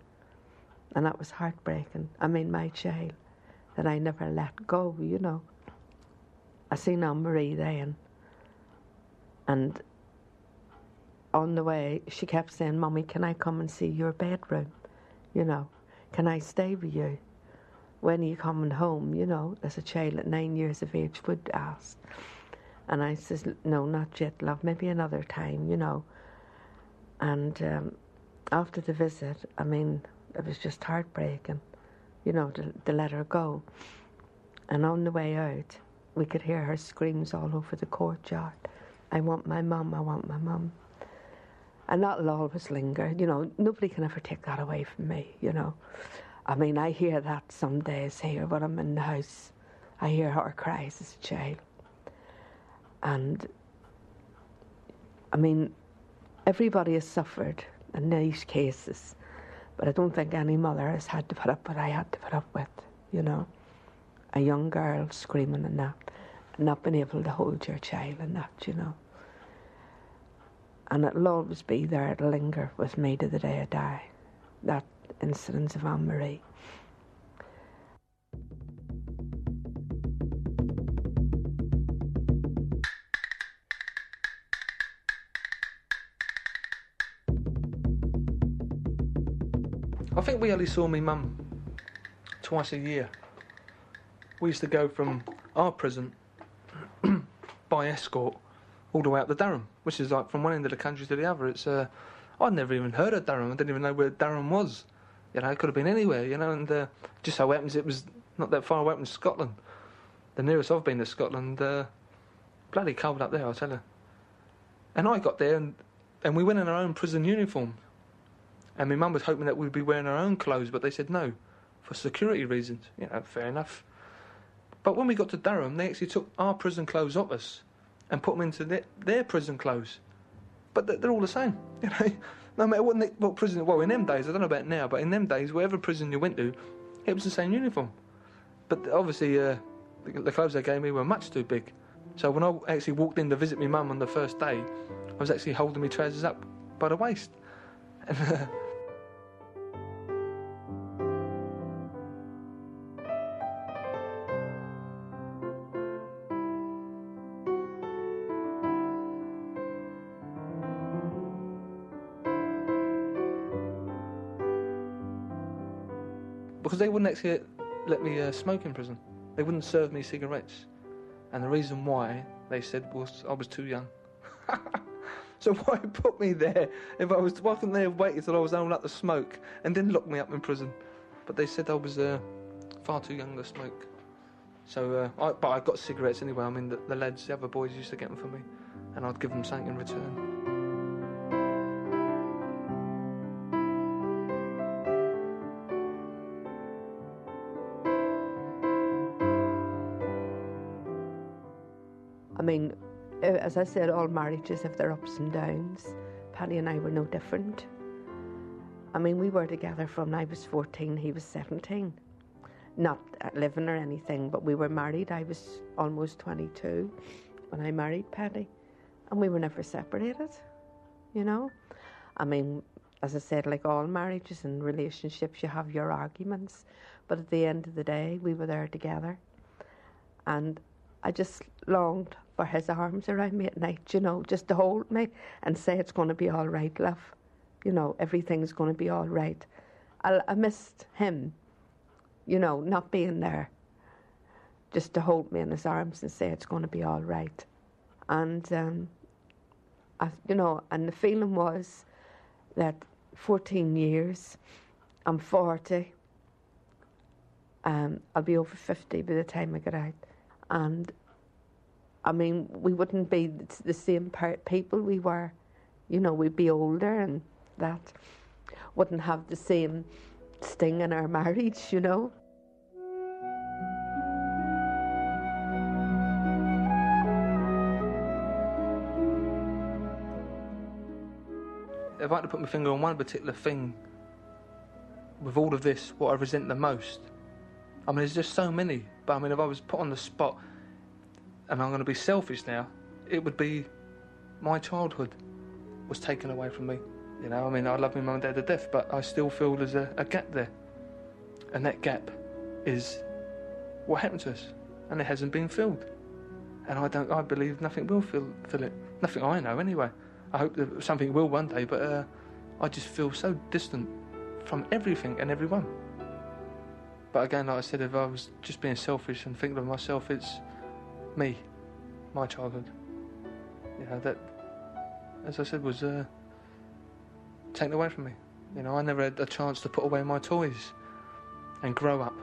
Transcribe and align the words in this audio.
and 0.95 1.07
that 1.07 1.19
was 1.19 1.31
heartbreaking. 1.31 2.09
I 2.21 2.27
mean, 2.27 2.51
my 2.51 2.69
child 2.69 3.13
that 3.77 3.87
I 3.87 3.99
never 3.99 4.29
let 4.29 4.67
go, 4.67 4.95
you 5.01 5.19
know. 5.19 5.43
I 6.71 6.75
seen 6.75 7.05
Anne 7.05 7.23
Marie 7.23 7.55
then, 7.55 7.97
and 9.47 9.81
on 11.35 11.55
the 11.55 11.65
way, 11.65 12.03
she 12.09 12.27
kept 12.27 12.53
saying, 12.53 12.79
Mummy, 12.79 13.03
can 13.03 13.25
I 13.25 13.35
come 13.35 13.61
and 13.61 13.71
see 13.71 13.87
your 13.87 14.13
bedroom? 14.13 14.73
you 15.35 15.45
know, 15.45 15.69
can 16.13 16.27
I 16.27 16.39
stay 16.39 16.75
with 16.75 16.95
you? 16.95 17.19
When 18.01 18.21
are 18.21 18.25
you 18.27 18.37
coming 18.37 18.71
home? 18.71 19.15
You 19.15 19.27
know, 19.27 19.57
as 19.63 19.79
a 19.79 19.83
child 19.83 20.19
at 20.19 20.27
nine 20.27 20.57
years 20.57 20.83
of 20.83 20.95
age 20.95 21.21
would 21.27 21.51
ask. 21.55 21.97
And 22.89 23.03
I 23.03 23.15
says, 23.15 23.47
no, 23.65 23.87
not 23.87 24.21
yet, 24.21 24.35
love, 24.43 24.63
maybe 24.65 24.89
another 24.89 25.23
time, 25.23 25.71
you 25.71 25.77
know. 25.77 26.05
And 27.21 27.61
um, 27.63 27.95
after 28.51 28.81
the 28.81 28.93
visit, 28.93 29.49
I 29.57 29.65
mean, 29.65 30.03
it 30.35 30.45
was 30.45 30.59
just 30.59 30.83
heartbreaking, 30.83 31.61
you 32.25 32.33
know, 32.33 32.51
to, 32.51 32.73
to 32.85 32.93
let 32.93 33.13
her 33.13 33.25
go. 33.25 33.63
And 34.69 34.85
on 34.85 35.05
the 35.05 35.13
way 35.13 35.37
out, 35.37 35.77
we 36.15 36.27
could 36.27 36.43
hear 36.43 36.63
her 36.63 36.77
screams 36.77 37.33
all 37.33 37.51
over 37.55 37.77
the 37.77 37.87
courtyard. 37.87 38.53
I 39.13 39.21
want 39.21 39.47
my 39.47 39.63
mum, 39.63 39.95
I 39.95 40.01
want 40.01 40.29
my 40.29 40.39
mum 40.39 40.73
and 41.93 42.03
that'll 42.03 42.31
always 42.31 42.71
linger. 42.71 43.15
You 43.19 43.27
know, 43.27 43.51
nobody 43.59 43.87
can 43.87 44.03
ever 44.03 44.19
take 44.19 44.41
that 44.47 44.59
away 44.59 44.83
from 44.83 45.09
me. 45.09 45.37
You 45.43 45.53
know, 45.53 45.75
I 46.47 46.55
mean, 46.55 46.79
I 46.79 46.91
hear 46.91 47.21
that 47.21 47.53
some 47.53 47.83
days 47.83 48.19
here 48.19 48.47
when 48.47 48.63
I'm 48.63 48.79
in 48.79 48.95
the 48.95 49.03
house. 49.03 49.53
I 50.01 50.09
hear 50.09 50.31
her 50.31 50.55
cries 50.57 51.01
as 51.03 51.17
a 51.21 51.25
child, 51.25 51.59
and 53.03 53.47
I 55.33 55.37
mean, 55.37 55.75
everybody 56.47 56.95
has 56.95 57.07
suffered 57.07 57.63
in 57.95 58.09
these 58.09 58.43
cases, 58.45 59.15
but 59.77 59.87
I 59.87 59.93
don't 59.93 60.15
think 60.15 60.33
any 60.33 60.57
mother 60.57 60.89
has 60.89 61.07
had 61.07 61.29
to 61.29 61.35
put 61.35 61.51
up 61.51 61.69
with 61.69 61.77
what 61.77 61.85
I 61.85 61.91
had 61.91 62.11
to 62.13 62.19
put 62.21 62.33
up 62.33 62.47
with. 62.55 62.71
You 63.13 63.21
know, 63.21 63.47
a 64.33 64.41
young 64.41 64.71
girl 64.71 65.09
screaming 65.11 65.67
and 65.67 65.79
that, 65.79 66.11
not 66.57 66.83
being 66.83 66.97
able 66.97 67.23
to 67.23 67.31
hold 67.31 67.69
your 67.69 67.79
child 67.79 68.17
and 68.19 68.35
that. 68.35 68.51
You 68.67 68.73
know 68.73 68.95
and 70.93 71.07
it'll 71.07 71.27
always 71.27 71.63
be 71.63 71.87
there, 71.87 72.09
it'll 72.09 72.29
linger 72.29 72.71
with 72.77 72.99
me 72.99 73.17
to 73.17 73.27
the 73.27 73.39
day 73.39 73.63
I 73.63 73.65
die. 73.65 74.03
That 74.63 74.85
incident 75.23 75.75
of 75.75 75.87
Anne 75.87 76.07
Marie. 76.07 76.43
I 90.15 90.21
think 90.21 90.43
we 90.43 90.53
only 90.53 90.67
saw 90.67 90.87
me 90.87 91.01
mum 91.01 91.39
twice 92.43 92.75
a 92.75 92.79
year. 92.79 93.09
We 94.41 94.51
used 94.51 94.61
to 94.61 94.67
go 94.67 94.89
from 94.89 95.25
our 95.57 95.73
prison 95.73 96.13
by 97.71 97.89
escort 97.89 98.37
all 98.93 99.03
the 99.03 99.09
way 99.09 99.21
up 99.21 99.29
to 99.29 99.35
Durham, 99.35 99.69
which 99.85 100.01
is 100.01 100.11
like 100.11 100.31
from 100.31 100.43
one 100.43 100.53
end 100.53 100.67
of 100.67 100.71
the 100.71 100.77
country 100.77 101.07
to 101.07 101.17
the 101.17 101.25
other. 101.25 101.49
It's 101.49 101.67
uh, 101.67 101.87
I'd 102.41 102.53
never 102.53 102.75
even 102.75 102.93
heard 102.93 103.15
of 103.15 103.27
Durham. 103.27 103.53
I 103.53 103.57
didn't 103.57 103.71
even 103.71 103.83
know 103.83 103.93
where 103.93 104.11
Durham 104.11 104.51
was. 104.51 104.85
You 105.35 105.41
know, 105.41 105.51
it 105.51 105.59
could 105.59 105.69
have 105.69 105.75
been 105.75 105.87
anywhere. 105.87 106.27
You 106.27 106.37
know, 106.37 106.53
and 106.53 106.71
uh, 106.71 106.87
just 107.23 107.37
so 107.37 107.51
happens 107.51 107.77
it 107.77 107.87
was 107.87 108.05
not 108.39 108.51
that 108.51 108.65
far 108.65 108.81
away 108.81 108.95
from 108.95 109.07
Scotland. 109.07 109.55
The 110.35 110.43
nearest 110.43 110.71
I've 110.71 110.85
been 110.85 110.99
to 110.99 111.07
Scotland, 111.07 111.61
uh, 111.61 111.85
bloody 112.71 112.95
cold 112.95 113.23
up 113.23 113.31
there, 113.31 113.47
I 113.47 113.53
tell 113.53 113.71
you. 113.71 113.81
And 114.95 115.07
I 115.07 115.19
got 115.19 115.39
there 115.39 115.57
and, 115.57 115.75
and 116.25 116.37
we 116.37 116.45
went 116.45 116.59
in 116.59 116.69
our 116.69 116.77
own 116.77 116.95
prison 116.95 117.25
uniform. 117.25 117.75
And 118.79 118.89
my 118.89 118.97
mum 118.97 119.13
was 119.13 119.23
hoping 119.23 119.45
that 119.47 119.57
we'd 119.57 119.73
be 119.73 119.83
wearing 119.83 120.07
our 120.07 120.17
own 120.17 120.37
clothes, 120.37 120.71
but 120.71 120.81
they 120.81 120.91
said 120.91 121.11
no, 121.11 121.33
for 121.83 121.93
security 121.93 122.47
reasons. 122.47 122.87
You 122.99 123.09
know, 123.13 123.23
fair 123.23 123.47
enough. 123.47 123.85
But 124.83 124.97
when 124.97 125.07
we 125.07 125.15
got 125.15 125.29
to 125.31 125.37
Durham, 125.37 125.77
they 125.77 125.89
actually 125.89 126.07
took 126.09 126.31
our 126.39 126.55
prison 126.55 126.87
clothes 126.87 127.17
off 127.17 127.31
us 127.31 127.61
and 128.13 128.23
put 128.23 128.35
them 128.35 128.43
into 128.43 128.65
their, 128.65 128.83
their 129.05 129.25
prison 129.25 129.59
clothes. 129.59 129.99
But 130.75 130.87
they're 130.87 131.11
all 131.11 131.21
the 131.21 131.27
same, 131.27 131.59
you 131.83 131.89
know. 131.89 132.13
No 132.59 132.67
matter 132.67 132.83
what, 132.83 132.97
what 133.19 133.35
prison, 133.35 133.65
well, 133.65 133.81
in 133.81 133.89
them 133.89 134.05
days, 134.05 134.29
I 134.29 134.33
don't 134.33 134.43
know 134.43 134.47
about 134.47 134.67
now, 134.67 134.87
but 134.87 135.01
in 135.01 135.09
them 135.09 135.27
days, 135.27 135.55
wherever 135.55 135.79
prison 135.79 136.13
you 136.13 136.19
went 136.19 136.37
to, 136.37 136.53
it 137.07 137.15
was 137.15 137.25
the 137.25 137.31
same 137.31 137.53
uniform. 137.53 137.91
But 138.69 138.91
obviously, 138.91 139.41
uh, 139.41 139.57
the, 140.05 140.21
the 140.21 140.31
clothes 140.31 140.53
they 140.53 140.63
gave 140.63 140.83
me 140.83 140.91
were 140.91 141.05
much 141.05 141.31
too 141.31 141.45
big. 141.45 141.73
So 142.17 142.31
when 142.31 142.45
I 142.45 142.53
actually 142.69 142.93
walked 142.93 143.19
in 143.19 143.31
to 143.31 143.37
visit 143.37 143.59
my 143.59 143.67
mum 143.67 143.91
on 143.91 143.99
the 143.99 144.07
first 144.07 144.39
day, 144.39 144.63
I 145.09 145.15
was 145.19 145.31
actually 145.31 145.55
holding 145.55 145.81
my 145.81 145.89
trousers 145.89 146.25
up 146.25 146.45
by 146.79 146.89
the 146.89 146.97
waist. 146.97 147.31
And, 148.09 148.19
uh, 148.19 148.47
they 166.83 166.89
wouldn't 166.89 167.09
actually 167.09 167.39
let 167.87 168.03
me 168.03 168.21
uh, 168.21 168.33
smoke 168.33 168.65
in 168.65 168.75
prison. 168.75 168.99
They 169.37 169.45
wouldn't 169.45 169.65
serve 169.65 169.93
me 169.93 170.03
cigarettes. 170.03 170.67
And 171.33 171.45
the 171.45 171.49
reason 171.49 171.85
why, 171.85 172.25
they 172.51 172.61
said, 172.61 172.93
was 172.93 173.23
I 173.29 173.35
was 173.35 173.47
too 173.47 173.67
young. 173.67 173.87
so 175.39 175.55
why 175.55 175.77
put 175.79 176.19
me 176.19 176.33
there 176.33 176.69
if 176.99 177.13
I 177.13 177.19
was, 177.19 177.41
why 177.41 177.55
couldn't 177.55 177.73
they 177.73 177.83
have 177.83 178.01
waited 178.01 178.25
till 178.25 178.35
I 178.35 178.41
was 178.41 178.53
old 178.53 178.67
enough 178.67 178.83
to 178.83 178.89
smoke 178.89 179.39
and 179.63 179.77
then 179.77 179.91
lock 179.91 180.09
me 180.09 180.19
up 180.19 180.33
in 180.33 180.41
prison? 180.41 180.73
But 181.25 181.37
they 181.37 181.47
said 181.47 181.71
I 181.71 181.75
was 181.75 181.99
uh, 181.99 182.19
far 182.83 183.01
too 183.01 183.15
young 183.15 183.37
to 183.37 183.45
smoke. 183.45 183.87
So, 184.65 185.11
uh, 185.19 185.23
I, 185.23 185.33
but 185.33 185.51
I 185.51 185.61
got 185.61 185.79
cigarettes 185.79 186.21
anyway. 186.21 186.45
I 186.45 186.51
mean, 186.51 186.69
the, 186.69 186.81
the 186.89 186.97
lads, 186.97 187.29
the 187.29 187.35
other 187.35 187.47
boys 187.47 187.71
used 187.77 187.91
to 187.91 187.97
get 187.97 188.09
them 188.09 188.19
for 188.19 188.27
me, 188.27 188.41
and 188.97 189.07
I'd 189.07 189.21
give 189.21 189.31
them 189.31 189.45
something 189.45 189.69
in 189.69 189.77
return. 189.77 190.32
I 202.43 202.45
mean, 202.45 202.73
as 203.23 203.57
I 203.57 203.63
said, 203.63 203.89
all 203.89 204.09
marriages 204.09 204.63
have 204.63 204.77
their 204.77 204.91
ups 204.91 205.19
and 205.19 205.33
downs. 205.33 205.95
Paddy 206.33 206.59
and 206.59 206.69
I 206.69 206.81
were 206.81 206.91
no 206.91 207.05
different. 207.05 207.67
I 208.95 208.99
mean, 208.99 209.17
we 209.17 209.31
were 209.31 209.47
together 209.47 209.87
from 209.87 210.13
I 210.13 210.25
was 210.25 210.45
14, 210.47 210.97
he 210.97 211.13
was 211.13 211.23
17. 211.23 211.93
Not 212.77 212.99
living 213.35 213.69
or 213.69 213.77
anything, 213.77 214.29
but 214.29 214.43
we 214.43 214.57
were 214.57 214.69
married. 214.69 215.13
I 215.13 215.23
was 215.23 215.61
almost 215.79 216.19
22 216.19 216.91
when 217.51 217.61
I 217.61 217.71
married 217.71 218.11
Paddy, 218.11 218.49
and 219.13 219.21
we 219.21 219.29
were 219.29 219.39
never 219.39 219.63
separated, 219.63 220.31
you 221.15 221.23
know? 221.23 221.49
I 222.17 222.25
mean, 222.25 222.61
as 223.05 223.15
I 223.15 223.21
said, 223.21 223.47
like 223.47 223.65
all 223.65 223.87
marriages 223.87 224.43
and 224.43 224.65
relationships, 224.65 225.45
you 225.45 225.49
have 225.49 225.71
your 225.71 225.93
arguments, 225.93 226.65
but 227.07 227.21
at 227.21 227.31
the 227.31 227.47
end 227.47 227.69
of 227.69 227.77
the 227.77 227.85
day, 227.85 228.19
we 228.21 228.35
were 228.35 228.47
there 228.47 228.67
together. 228.67 229.17
And 230.27 230.59
I 231.03 231.11
just 231.11 231.43
longed 231.67 232.17
for 232.37 232.45
his 232.45 232.69
arms 232.69 233.09
around 233.09 233.33
me 233.35 233.47
at 233.47 233.57
night, 233.57 233.93
you 233.93 234.01
know, 234.01 234.23
just 234.23 234.49
to 234.49 234.55
hold 234.55 234.91
me 234.91 235.09
and 235.43 235.57
say 235.57 235.79
it's 235.79 235.93
going 235.93 236.09
to 236.09 236.15
be 236.15 236.31
all 236.31 236.49
right, 236.49 236.79
love. 236.81 237.15
You 237.65 237.73
know, 237.73 237.97
everything's 237.99 238.53
going 238.53 238.73
to 238.73 238.79
be 238.79 238.89
all 238.89 239.07
right. 239.07 239.45
I, 240.05 240.21
I 240.27 240.35
missed 240.35 240.87
him, 240.95 241.33
you 242.27 242.39
know, 242.39 242.61
not 242.61 242.91
being 242.91 243.21
there, 243.21 243.51
just 244.73 244.95
to 244.95 245.01
hold 245.01 245.31
me 245.31 245.41
in 245.41 245.51
his 245.51 245.67
arms 245.67 246.03
and 246.03 246.11
say 246.11 246.29
it's 246.29 246.47
going 246.47 246.63
to 246.63 246.69
be 246.69 246.83
all 246.83 247.01
right. 247.01 247.45
And, 248.09 248.51
um, 248.53 248.89
I, 250.01 250.09
you 250.29 250.35
know, 250.35 250.63
and 250.71 250.89
the 250.89 250.93
feeling 250.93 251.35
was 251.35 251.85
that 252.57 252.75
14 253.15 253.77
years, 253.77 254.37
I'm 255.07 255.19
40, 255.19 255.93
um, 257.65 258.01
I'll 258.15 258.23
be 258.23 258.37
over 258.37 258.57
50 258.57 259.03
by 259.03 259.15
the 259.15 259.25
time 259.25 259.55
I 259.55 259.59
get 259.59 259.75
out. 259.75 259.95
And 260.53 260.93
I 262.05 262.13
mean, 262.13 262.47
we 262.51 262.75
wouldn't 262.75 263.09
be 263.09 263.33
the 263.65 263.73
same 263.73 264.13
people 264.45 264.81
we 264.81 264.99
were. 264.99 265.33
You 265.89 265.99
know, 265.99 266.13
we'd 266.13 266.37
be 266.37 266.51
older 266.51 267.01
and 267.01 267.23
that 267.57 267.81
wouldn't 268.75 269.01
have 269.01 269.27
the 269.29 269.37
same 269.37 269.87
sting 270.43 270.83
in 270.83 270.93
our 270.93 271.09
marriage, 271.19 271.59
you 271.71 271.81
know. 271.81 272.13
If 281.99 282.13
I 282.13 282.17
had 282.17 282.23
to 282.23 282.29
put 282.29 282.41
my 282.41 282.47
finger 282.47 282.73
on 282.73 282.83
one 282.83 282.97
particular 282.97 283.33
thing 283.33 283.73
with 285.23 285.39
all 285.39 285.55
of 285.55 285.63
this, 285.63 285.95
what 285.97 286.11
I 286.11 286.15
resent 286.17 286.49
the 286.49 286.55
most, 286.55 287.01
I 287.87 287.91
mean, 287.91 287.99
there's 287.99 288.15
just 288.15 288.35
so 288.35 288.51
many. 288.51 288.85
But 289.07 289.15
I 289.15 289.19
mean, 289.19 289.33
if 289.33 289.39
I 289.39 289.45
was 289.45 289.61
put 289.61 289.81
on 289.81 289.91
the 289.91 289.97
spot, 289.97 290.37
and 291.49 291.63
I'm 291.63 291.69
going 291.69 291.81
to 291.81 291.85
be 291.85 291.95
selfish 291.95 292.47
now, 292.47 292.67
it 293.11 293.23
would 293.23 293.37
be 293.37 293.65
my 294.41 294.59
childhood 294.59 295.15
was 295.89 295.99
taken 295.99 296.31
away 296.31 296.49
from 296.49 296.67
me. 296.67 296.79
You 297.23 297.29
know, 297.29 297.47
I 297.47 297.51
mean, 297.51 297.67
I 297.67 297.77
love 297.77 297.95
my 297.95 298.01
mum 298.01 298.15
and 298.15 298.23
dad 298.23 298.35
to 298.37 298.43
death, 298.43 298.69
but 298.73 298.93
I 298.93 299.01
still 299.01 299.31
feel 299.31 299.55
there's 299.57 299.75
a, 299.75 299.93
a 299.97 300.05
gap 300.05 300.33
there. 300.33 300.49
And 301.53 301.65
that 301.67 301.83
gap 301.83 302.11
is 302.65 302.99
what 303.87 304.01
happened 304.01 304.21
to 304.23 304.31
us, 304.31 304.47
and 304.91 305.01
it 305.01 305.05
hasn't 305.05 305.33
been 305.33 305.49
filled. 305.49 305.85
And 306.69 306.79
I 306.79 306.89
don't, 306.89 307.11
I 307.11 307.23
believe 307.23 307.61
nothing 307.61 307.87
will 307.87 308.01
fill, 308.01 308.27
fill 308.49 308.63
it. 308.63 308.73
Nothing 309.03 309.23
I 309.23 309.41
know, 309.41 309.59
anyway. 309.59 309.91
I 310.33 310.39
hope 310.39 310.57
that 310.57 310.83
something 310.83 311.13
will 311.13 311.29
one 311.29 311.49
day, 311.49 311.65
but 311.65 311.83
uh, 311.83 312.05
I 312.61 312.69
just 312.69 312.87
feel 312.87 313.13
so 313.13 313.35
distant 313.51 313.89
from 314.45 314.65
everything 314.73 315.21
and 315.21 315.31
everyone. 315.31 315.67
But 317.13 317.25
again, 317.25 317.47
like 317.47 317.59
I 317.59 317.61
said, 317.61 317.83
if 317.83 317.95
I 317.95 318.07
was 318.07 318.31
just 318.41 318.61
being 318.61 318.77
selfish 318.77 319.27
and 319.27 319.39
thinking 319.39 319.59
of 319.59 319.67
myself, 319.67 320.11
it's 320.11 320.41
me, 321.17 321.37
my 322.15 322.27
childhood. 322.27 322.65
You 323.79 323.87
know, 323.87 324.01
that, 324.01 324.17
as 325.27 325.39
I 325.39 325.43
said, 325.43 325.63
was 325.63 325.83
uh, 325.83 326.05
taken 327.53 327.75
away 327.75 327.91
from 327.91 328.05
me. 328.05 328.13
You 328.57 328.63
know, 328.63 328.77
I 328.77 328.83
never 328.83 329.03
had 329.03 329.21
a 329.21 329.27
chance 329.27 329.61
to 329.61 329.69
put 329.69 329.85
away 329.85 330.03
my 330.03 330.19
toys 330.19 330.73
and 331.63 331.75
grow 331.75 332.01
up. 332.01 332.15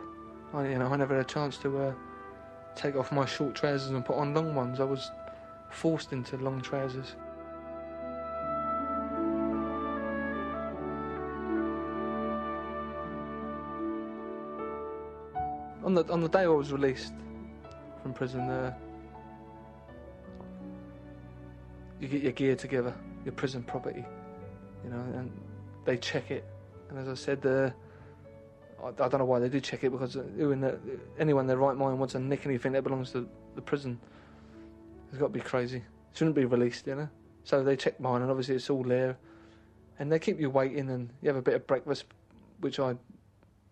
I, 0.53 0.67
you 0.67 0.79
know, 0.79 0.87
I 0.87 0.95
never 0.95 1.15
had 1.15 1.25
a 1.25 1.27
chance 1.27 1.57
to 1.57 1.77
uh, 1.77 1.93
take 2.75 2.95
off 2.95 3.11
my 3.11 3.25
short 3.25 3.55
trousers 3.55 3.91
and 3.91 4.03
put 4.03 4.15
on 4.15 4.33
long 4.33 4.55
ones. 4.55 4.79
I 4.79 4.85
was 4.85 5.11
forced 5.69 6.13
into 6.13 6.37
long 6.37 6.61
trousers. 6.61 7.15
On 15.89 15.95
the 15.95 16.05
on 16.13 16.21
the 16.21 16.29
day 16.29 16.43
I 16.43 16.47
was 16.47 16.71
released 16.71 17.13
from 18.03 18.13
prison, 18.13 18.41
uh, 18.41 18.71
you 21.99 22.07
get 22.07 22.21
your 22.21 22.31
gear 22.31 22.55
together, 22.55 22.93
your 23.25 23.31
prison 23.31 23.63
property, 23.63 24.05
you 24.83 24.91
know, 24.91 24.99
and 25.15 25.31
they 25.85 25.97
check 25.97 26.29
it. 26.29 26.45
And 26.91 26.99
as 26.99 27.07
I 27.07 27.15
said, 27.15 27.43
uh, 27.43 27.71
I, 28.85 28.91
don't 28.91 29.17
know 29.17 29.25
why 29.25 29.39
they 29.39 29.49
do 29.49 29.59
check 29.59 29.83
it 29.83 29.89
because 29.89 30.13
the, 30.13 30.77
anyone 31.17 31.45
in 31.45 31.47
their 31.47 31.57
right 31.57 31.75
mind 31.75 31.97
wants 31.97 32.11
to 32.11 32.19
nick 32.19 32.45
anything 32.45 32.73
that 32.73 32.83
belongs 32.83 33.11
to 33.13 33.27
the 33.55 33.61
prison. 33.63 33.99
It's 35.09 35.17
got 35.17 35.25
to 35.25 35.33
be 35.33 35.39
crazy. 35.39 35.77
It 35.77 35.83
shouldn't 36.13 36.35
be 36.35 36.45
released, 36.45 36.85
you 36.85 36.97
know. 36.97 37.09
So 37.45 37.63
they 37.63 37.75
check 37.75 37.99
mine, 37.99 38.21
and 38.21 38.29
obviously 38.29 38.53
it's 38.53 38.69
all 38.69 38.83
there, 38.83 39.17
and 39.97 40.11
they 40.11 40.19
keep 40.19 40.39
you 40.39 40.51
waiting, 40.51 40.91
and 40.91 41.09
you 41.23 41.29
have 41.29 41.35
a 41.35 41.41
bit 41.41 41.55
of 41.55 41.65
breakfast, 41.65 42.05
which 42.59 42.79
I 42.79 42.93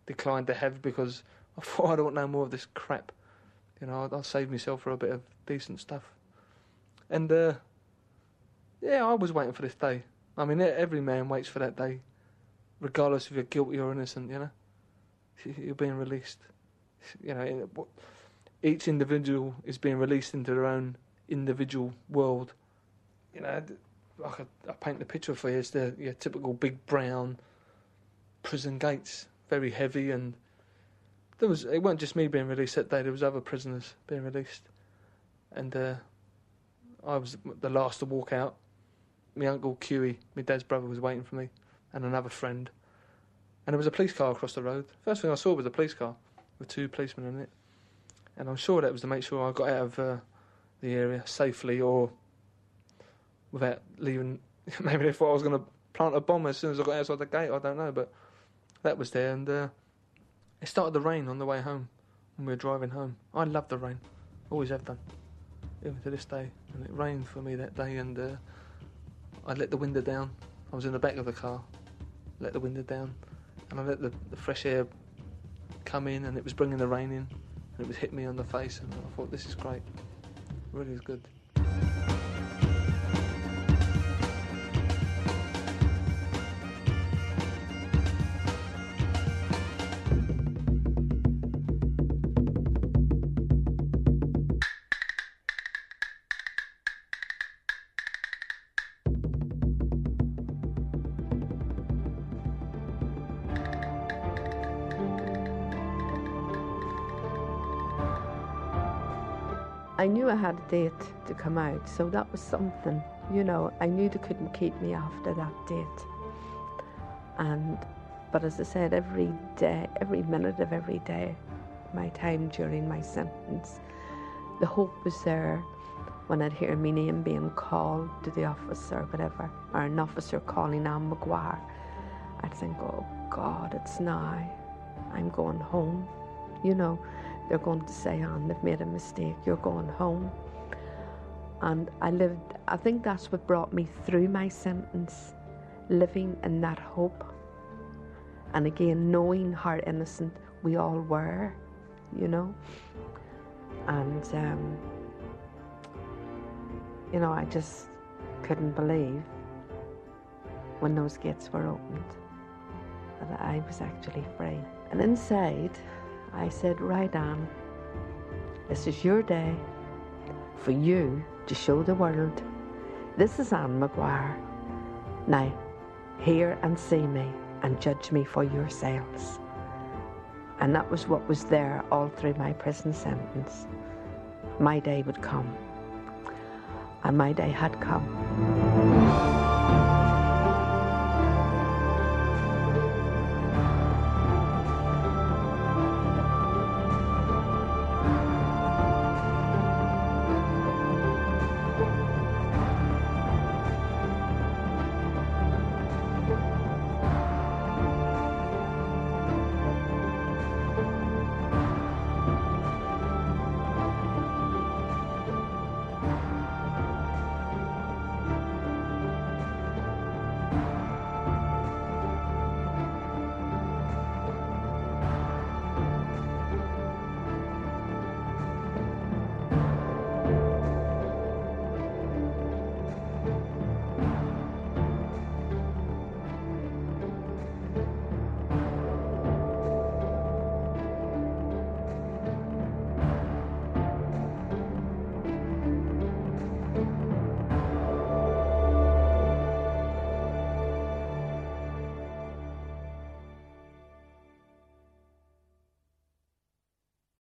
declined 0.08 0.48
to 0.48 0.56
have 0.56 0.82
because 0.82 1.22
I 1.60 1.62
thought 1.62 1.92
I 1.92 1.96
don't 1.96 2.14
no 2.14 2.28
more 2.28 2.44
of 2.44 2.52
this 2.52 2.68
crap. 2.74 3.12
You 3.82 3.88
know, 3.88 4.10
I'll, 4.12 4.24
save 4.24 4.50
myself 4.50 4.82
for 4.82 4.92
a 4.92 4.98
bit 4.98 5.12
of 5.12 5.22
decent 5.46 5.80
stuff. 5.80 6.04
And 7.10 7.32
uh, 7.32 7.54
yeah, 8.82 9.06
I 9.06 9.14
was 9.14 9.32
waiting 9.32 9.54
for 9.54 9.62
this 9.62 9.76
day. 9.76 10.04
I 10.38 10.46
mean, 10.46 10.62
every 10.62 11.02
man 11.02 11.30
waits 11.30 11.48
for 11.48 11.60
that 11.60 11.76
day, 11.76 12.00
regardless 12.80 13.28
if 13.28 13.34
you're 13.34 13.44
guilty 13.44 13.80
or 13.80 13.92
innocent. 13.92 14.32
You 14.32 14.40
know, 14.40 14.50
you're 15.58 15.76
being 15.76 15.98
released. 15.98 16.40
You 17.24 17.34
know, 17.34 17.88
each 18.64 18.88
individual 18.88 19.56
is 19.64 19.78
being 19.78 19.98
released 19.98 20.34
into 20.34 20.54
their 20.54 20.66
own 20.66 20.96
individual 21.30 21.94
world. 22.10 22.54
You 23.34 23.42
know, 23.42 23.64
I, 24.26 24.30
I 24.68 24.72
paint 24.74 25.00
the 25.00 25.06
picture 25.06 25.36
for 25.36 25.50
you. 25.50 25.58
It's 25.58 25.70
the 25.70 25.94
your 25.98 26.14
typical 26.14 26.54
big 26.54 26.84
brown 26.88 27.40
prison 28.44 28.78
gates, 28.78 29.28
very 29.50 29.72
heavy 29.72 30.12
and 30.12 30.34
there 31.40 31.50
was 31.50 31.66
it 31.66 31.80
wasn't 31.80 32.00
just 32.00 32.16
me 32.16 32.28
being 32.28 32.48
released 32.48 32.76
that 32.76 32.90
day. 32.90 33.02
There 33.02 33.12
was 33.12 33.24
other 33.24 33.42
prisoners 33.42 33.94
being 34.08 34.24
released, 34.24 34.64
and 35.52 35.76
uh, 35.76 35.96
I 37.06 37.18
was 37.18 37.38
the 37.62 37.70
last 37.70 38.00
to 38.00 38.06
walk 38.06 38.34
out. 38.34 38.56
My 39.36 39.48
uncle 39.48 39.78
Huey, 39.84 40.20
my 40.36 40.42
dad's 40.42 40.64
brother, 40.64 40.88
was 40.88 41.00
waiting 41.00 41.24
for 41.24 41.36
me, 41.36 41.50
and 41.94 42.06
another 42.06 42.30
friend. 42.30 42.70
And 43.66 43.74
there 43.74 43.78
was 43.78 43.88
a 43.88 43.92
police 43.92 44.14
car 44.14 44.32
across 44.32 44.54
the 44.54 44.64
road. 44.64 44.86
First 45.04 45.22
thing 45.22 45.30
I 45.30 45.36
saw 45.36 45.54
was 45.54 45.66
a 45.66 45.70
police 45.70 45.94
car 45.94 46.16
with 46.58 46.70
two 46.70 46.88
policemen 46.88 47.28
in 47.28 47.40
it, 47.42 47.50
and 48.38 48.50
I'm 48.50 48.56
sure 48.56 48.82
that 48.82 48.92
was 48.92 49.02
to 49.02 49.08
make 49.08 49.24
sure 49.24 49.48
I 49.48 49.52
got 49.52 49.70
out 49.70 49.82
of 49.82 50.00
uh, 50.00 50.18
the 50.82 50.94
area 50.94 51.22
safely 51.26 51.82
or 51.82 52.10
without 53.52 53.82
leaving. 53.98 54.40
Maybe 54.80 55.06
they 55.06 55.14
thought 55.14 55.32
I 55.32 55.34
was 55.34 55.44
going 55.44 55.60
to 55.60 55.66
plant 55.94 56.16
a 56.16 56.22
bomb 56.22 56.48
as 56.48 56.58
soon 56.58 56.72
as 56.72 56.80
I 56.80 56.84
got 56.84 56.96
outside 56.96 57.20
the 57.20 57.26
gate. 57.26 57.52
I 57.52 57.60
don't 57.60 57.78
know, 57.78 57.92
but 57.92 58.12
that 58.82 58.98
was 58.98 59.12
there, 59.12 59.34
and 59.34 59.50
uh, 59.50 59.68
it 60.62 60.68
started 60.68 60.94
to 60.94 61.00
rain 61.00 61.28
on 61.28 61.40
the 61.40 61.46
way 61.46 61.62
home 61.62 61.90
when 62.36 62.48
we 62.48 62.54
were 62.54 62.58
driving 62.58 62.90
home. 62.90 63.16
I 63.34 63.44
love 63.44 63.68
the 63.68 63.78
rain, 63.78 64.00
always 64.50 64.70
have 64.70 64.86
done, 64.86 65.00
even 65.82 66.00
to 66.02 66.10
this 66.10 66.26
day. 66.26 66.50
And 66.74 66.86
it 66.86 66.92
rained 66.92 67.28
for 67.28 67.42
me 67.42 67.56
that 67.56 67.76
day, 67.76 67.98
and 67.98 68.18
uh, 68.18 68.36
I 69.46 69.54
let 69.54 69.72
the 69.72 69.78
window 69.78 70.02
down. 70.02 70.32
I 70.72 70.76
was 70.76 70.86
in 70.86 70.92
the 70.92 71.00
back 71.00 71.18
of 71.18 71.26
the 71.26 71.34
car, 71.34 71.62
let 72.40 72.54
the 72.54 72.60
window 72.60 72.82
down, 72.82 73.16
and 73.72 73.80
I 73.80 73.84
let 73.84 74.02
the, 74.02 74.12
the 74.30 74.36
fresh 74.36 74.66
air 74.66 74.88
come 75.86 76.08
in, 76.08 76.26
and 76.26 76.38
it 76.38 76.44
was 76.44 76.54
bringing 76.54 76.78
the 76.78 76.88
rain 76.88 77.12
in, 77.12 77.18
and 77.18 77.80
it 77.80 77.88
was 77.88 77.98
hitting 77.98 78.18
me 78.18 78.26
on 78.26 78.36
the 78.36 78.44
face, 78.44 78.82
and 78.82 78.92
I 78.94 79.16
thought, 79.16 79.32
this 79.32 79.48
is 79.48 79.56
great, 79.56 79.82
really 80.74 80.92
is 80.92 81.02
good. 81.02 81.22
I 110.08 110.10
knew 110.10 110.30
I 110.30 110.36
had 110.36 110.56
a 110.58 110.72
date 110.72 111.04
to 111.26 111.34
come 111.34 111.58
out, 111.58 111.90
so 111.90 112.10
that 112.12 112.32
was 112.32 112.40
something. 112.40 113.04
You 113.34 113.44
know, 113.44 113.74
I 113.82 113.88
knew 113.88 114.08
they 114.08 114.20
couldn't 114.20 114.54
keep 114.54 114.74
me 114.82 114.94
after 114.94 115.34
that 115.34 115.52
date. 115.68 116.00
And, 117.40 117.78
but 118.32 118.46
as 118.46 118.58
I 118.58 118.64
said, 118.64 118.94
every 118.94 119.34
day, 119.58 119.86
every 120.00 120.24
minute 120.24 120.62
of 120.62 120.72
every 120.72 121.00
day, 121.00 121.36
my 121.94 122.08
time 122.24 122.48
during 122.48 122.88
my 122.88 123.02
sentence, 123.02 123.82
the 124.62 124.66
hope 124.66 124.96
was 125.04 125.22
there 125.26 125.62
when 126.28 126.42
I'd 126.42 126.54
hear 126.54 126.78
my 126.78 126.92
name 126.92 127.22
being 127.22 127.50
called 127.50 128.10
to 128.24 128.32
the 128.32 128.46
office 128.46 128.90
or 128.94 129.02
whatever, 129.12 129.52
or 129.74 129.82
an 129.82 130.00
officer 130.00 130.40
calling 130.40 130.88
Anne 130.88 131.10
Maguire. 131.10 131.60
I'd 132.44 132.54
think, 132.54 132.78
oh 132.80 133.06
God, 133.30 133.74
it's 133.74 134.00
now. 134.00 134.40
I'm 135.12 135.30
going 135.32 135.60
home, 135.60 136.08
you 136.64 136.76
know 136.76 136.98
they're 137.50 137.58
going 137.58 137.86
to 137.86 137.94
say, 137.94 138.22
Anne, 138.22 138.48
they've 138.48 138.64
made 138.64 138.82
a 138.82 138.86
mistake, 138.86 139.36
you're 139.46 139.58
going 139.58 139.88
home. 139.88 140.32
And 141.62 141.90
I 142.02 142.12
lived, 142.12 142.54
I 142.68 142.78
think 142.78 143.04
that's 143.04 143.32
what 143.32 143.46
brought 143.48 143.74
me 143.74 143.88
through 144.06 144.28
my 144.28 144.48
sentence, 144.48 145.34
living 145.90 146.38
in 146.44 146.62
that 146.62 146.80
hope. 146.80 147.24
And 148.54 148.68
again, 148.68 149.12
knowing 149.12 149.54
how 149.54 149.78
innocent 149.88 150.34
we 150.64 150.76
all 150.76 151.00
were, 151.02 151.54
you 152.18 152.28
know. 152.28 152.54
And, 153.88 154.24
um, 154.36 154.78
you 157.12 157.20
know, 157.20 157.32
I 157.32 157.46
just 157.46 157.88
couldn't 158.44 158.76
believe 158.76 159.24
when 160.80 160.94
those 160.94 161.18
gates 161.18 161.52
were 161.52 161.68
opened 161.68 162.04
that 163.30 163.42
I 163.42 163.64
was 163.66 163.82
actually 163.82 164.24
free. 164.38 164.60
And 164.92 165.02
inside, 165.02 165.72
I 166.34 166.50
said, 166.50 166.80
Right 166.82 167.16
on. 167.16 167.48
This 168.70 168.88
is 168.88 169.04
your 169.04 169.22
day 169.24 169.56
for 170.58 170.72
you 170.72 171.24
to 171.46 171.56
show 171.56 171.84
the 171.84 171.96
world. 171.96 172.42
This 173.18 173.40
is 173.40 173.54
Anne 173.54 173.80
Maguire. 173.80 174.38
Now, 175.26 175.52
hear 176.20 176.58
and 176.62 176.78
see 176.78 177.08
me 177.08 177.32
and 177.64 177.80
judge 177.82 178.12
me 178.12 178.24
for 178.24 178.44
yourselves. 178.44 179.40
And 180.60 180.76
that 180.76 180.90
was 180.90 181.08
what 181.08 181.28
was 181.28 181.46
there 181.46 181.84
all 181.92 182.10
through 182.10 182.34
my 182.34 182.54
prison 182.54 182.94
sentence. 182.94 183.68
My 184.60 184.80
day 184.80 185.04
would 185.04 185.22
come. 185.22 185.56
And 187.04 187.18
my 187.18 187.32
day 187.32 187.52
had 187.52 187.80
come. 187.80 188.06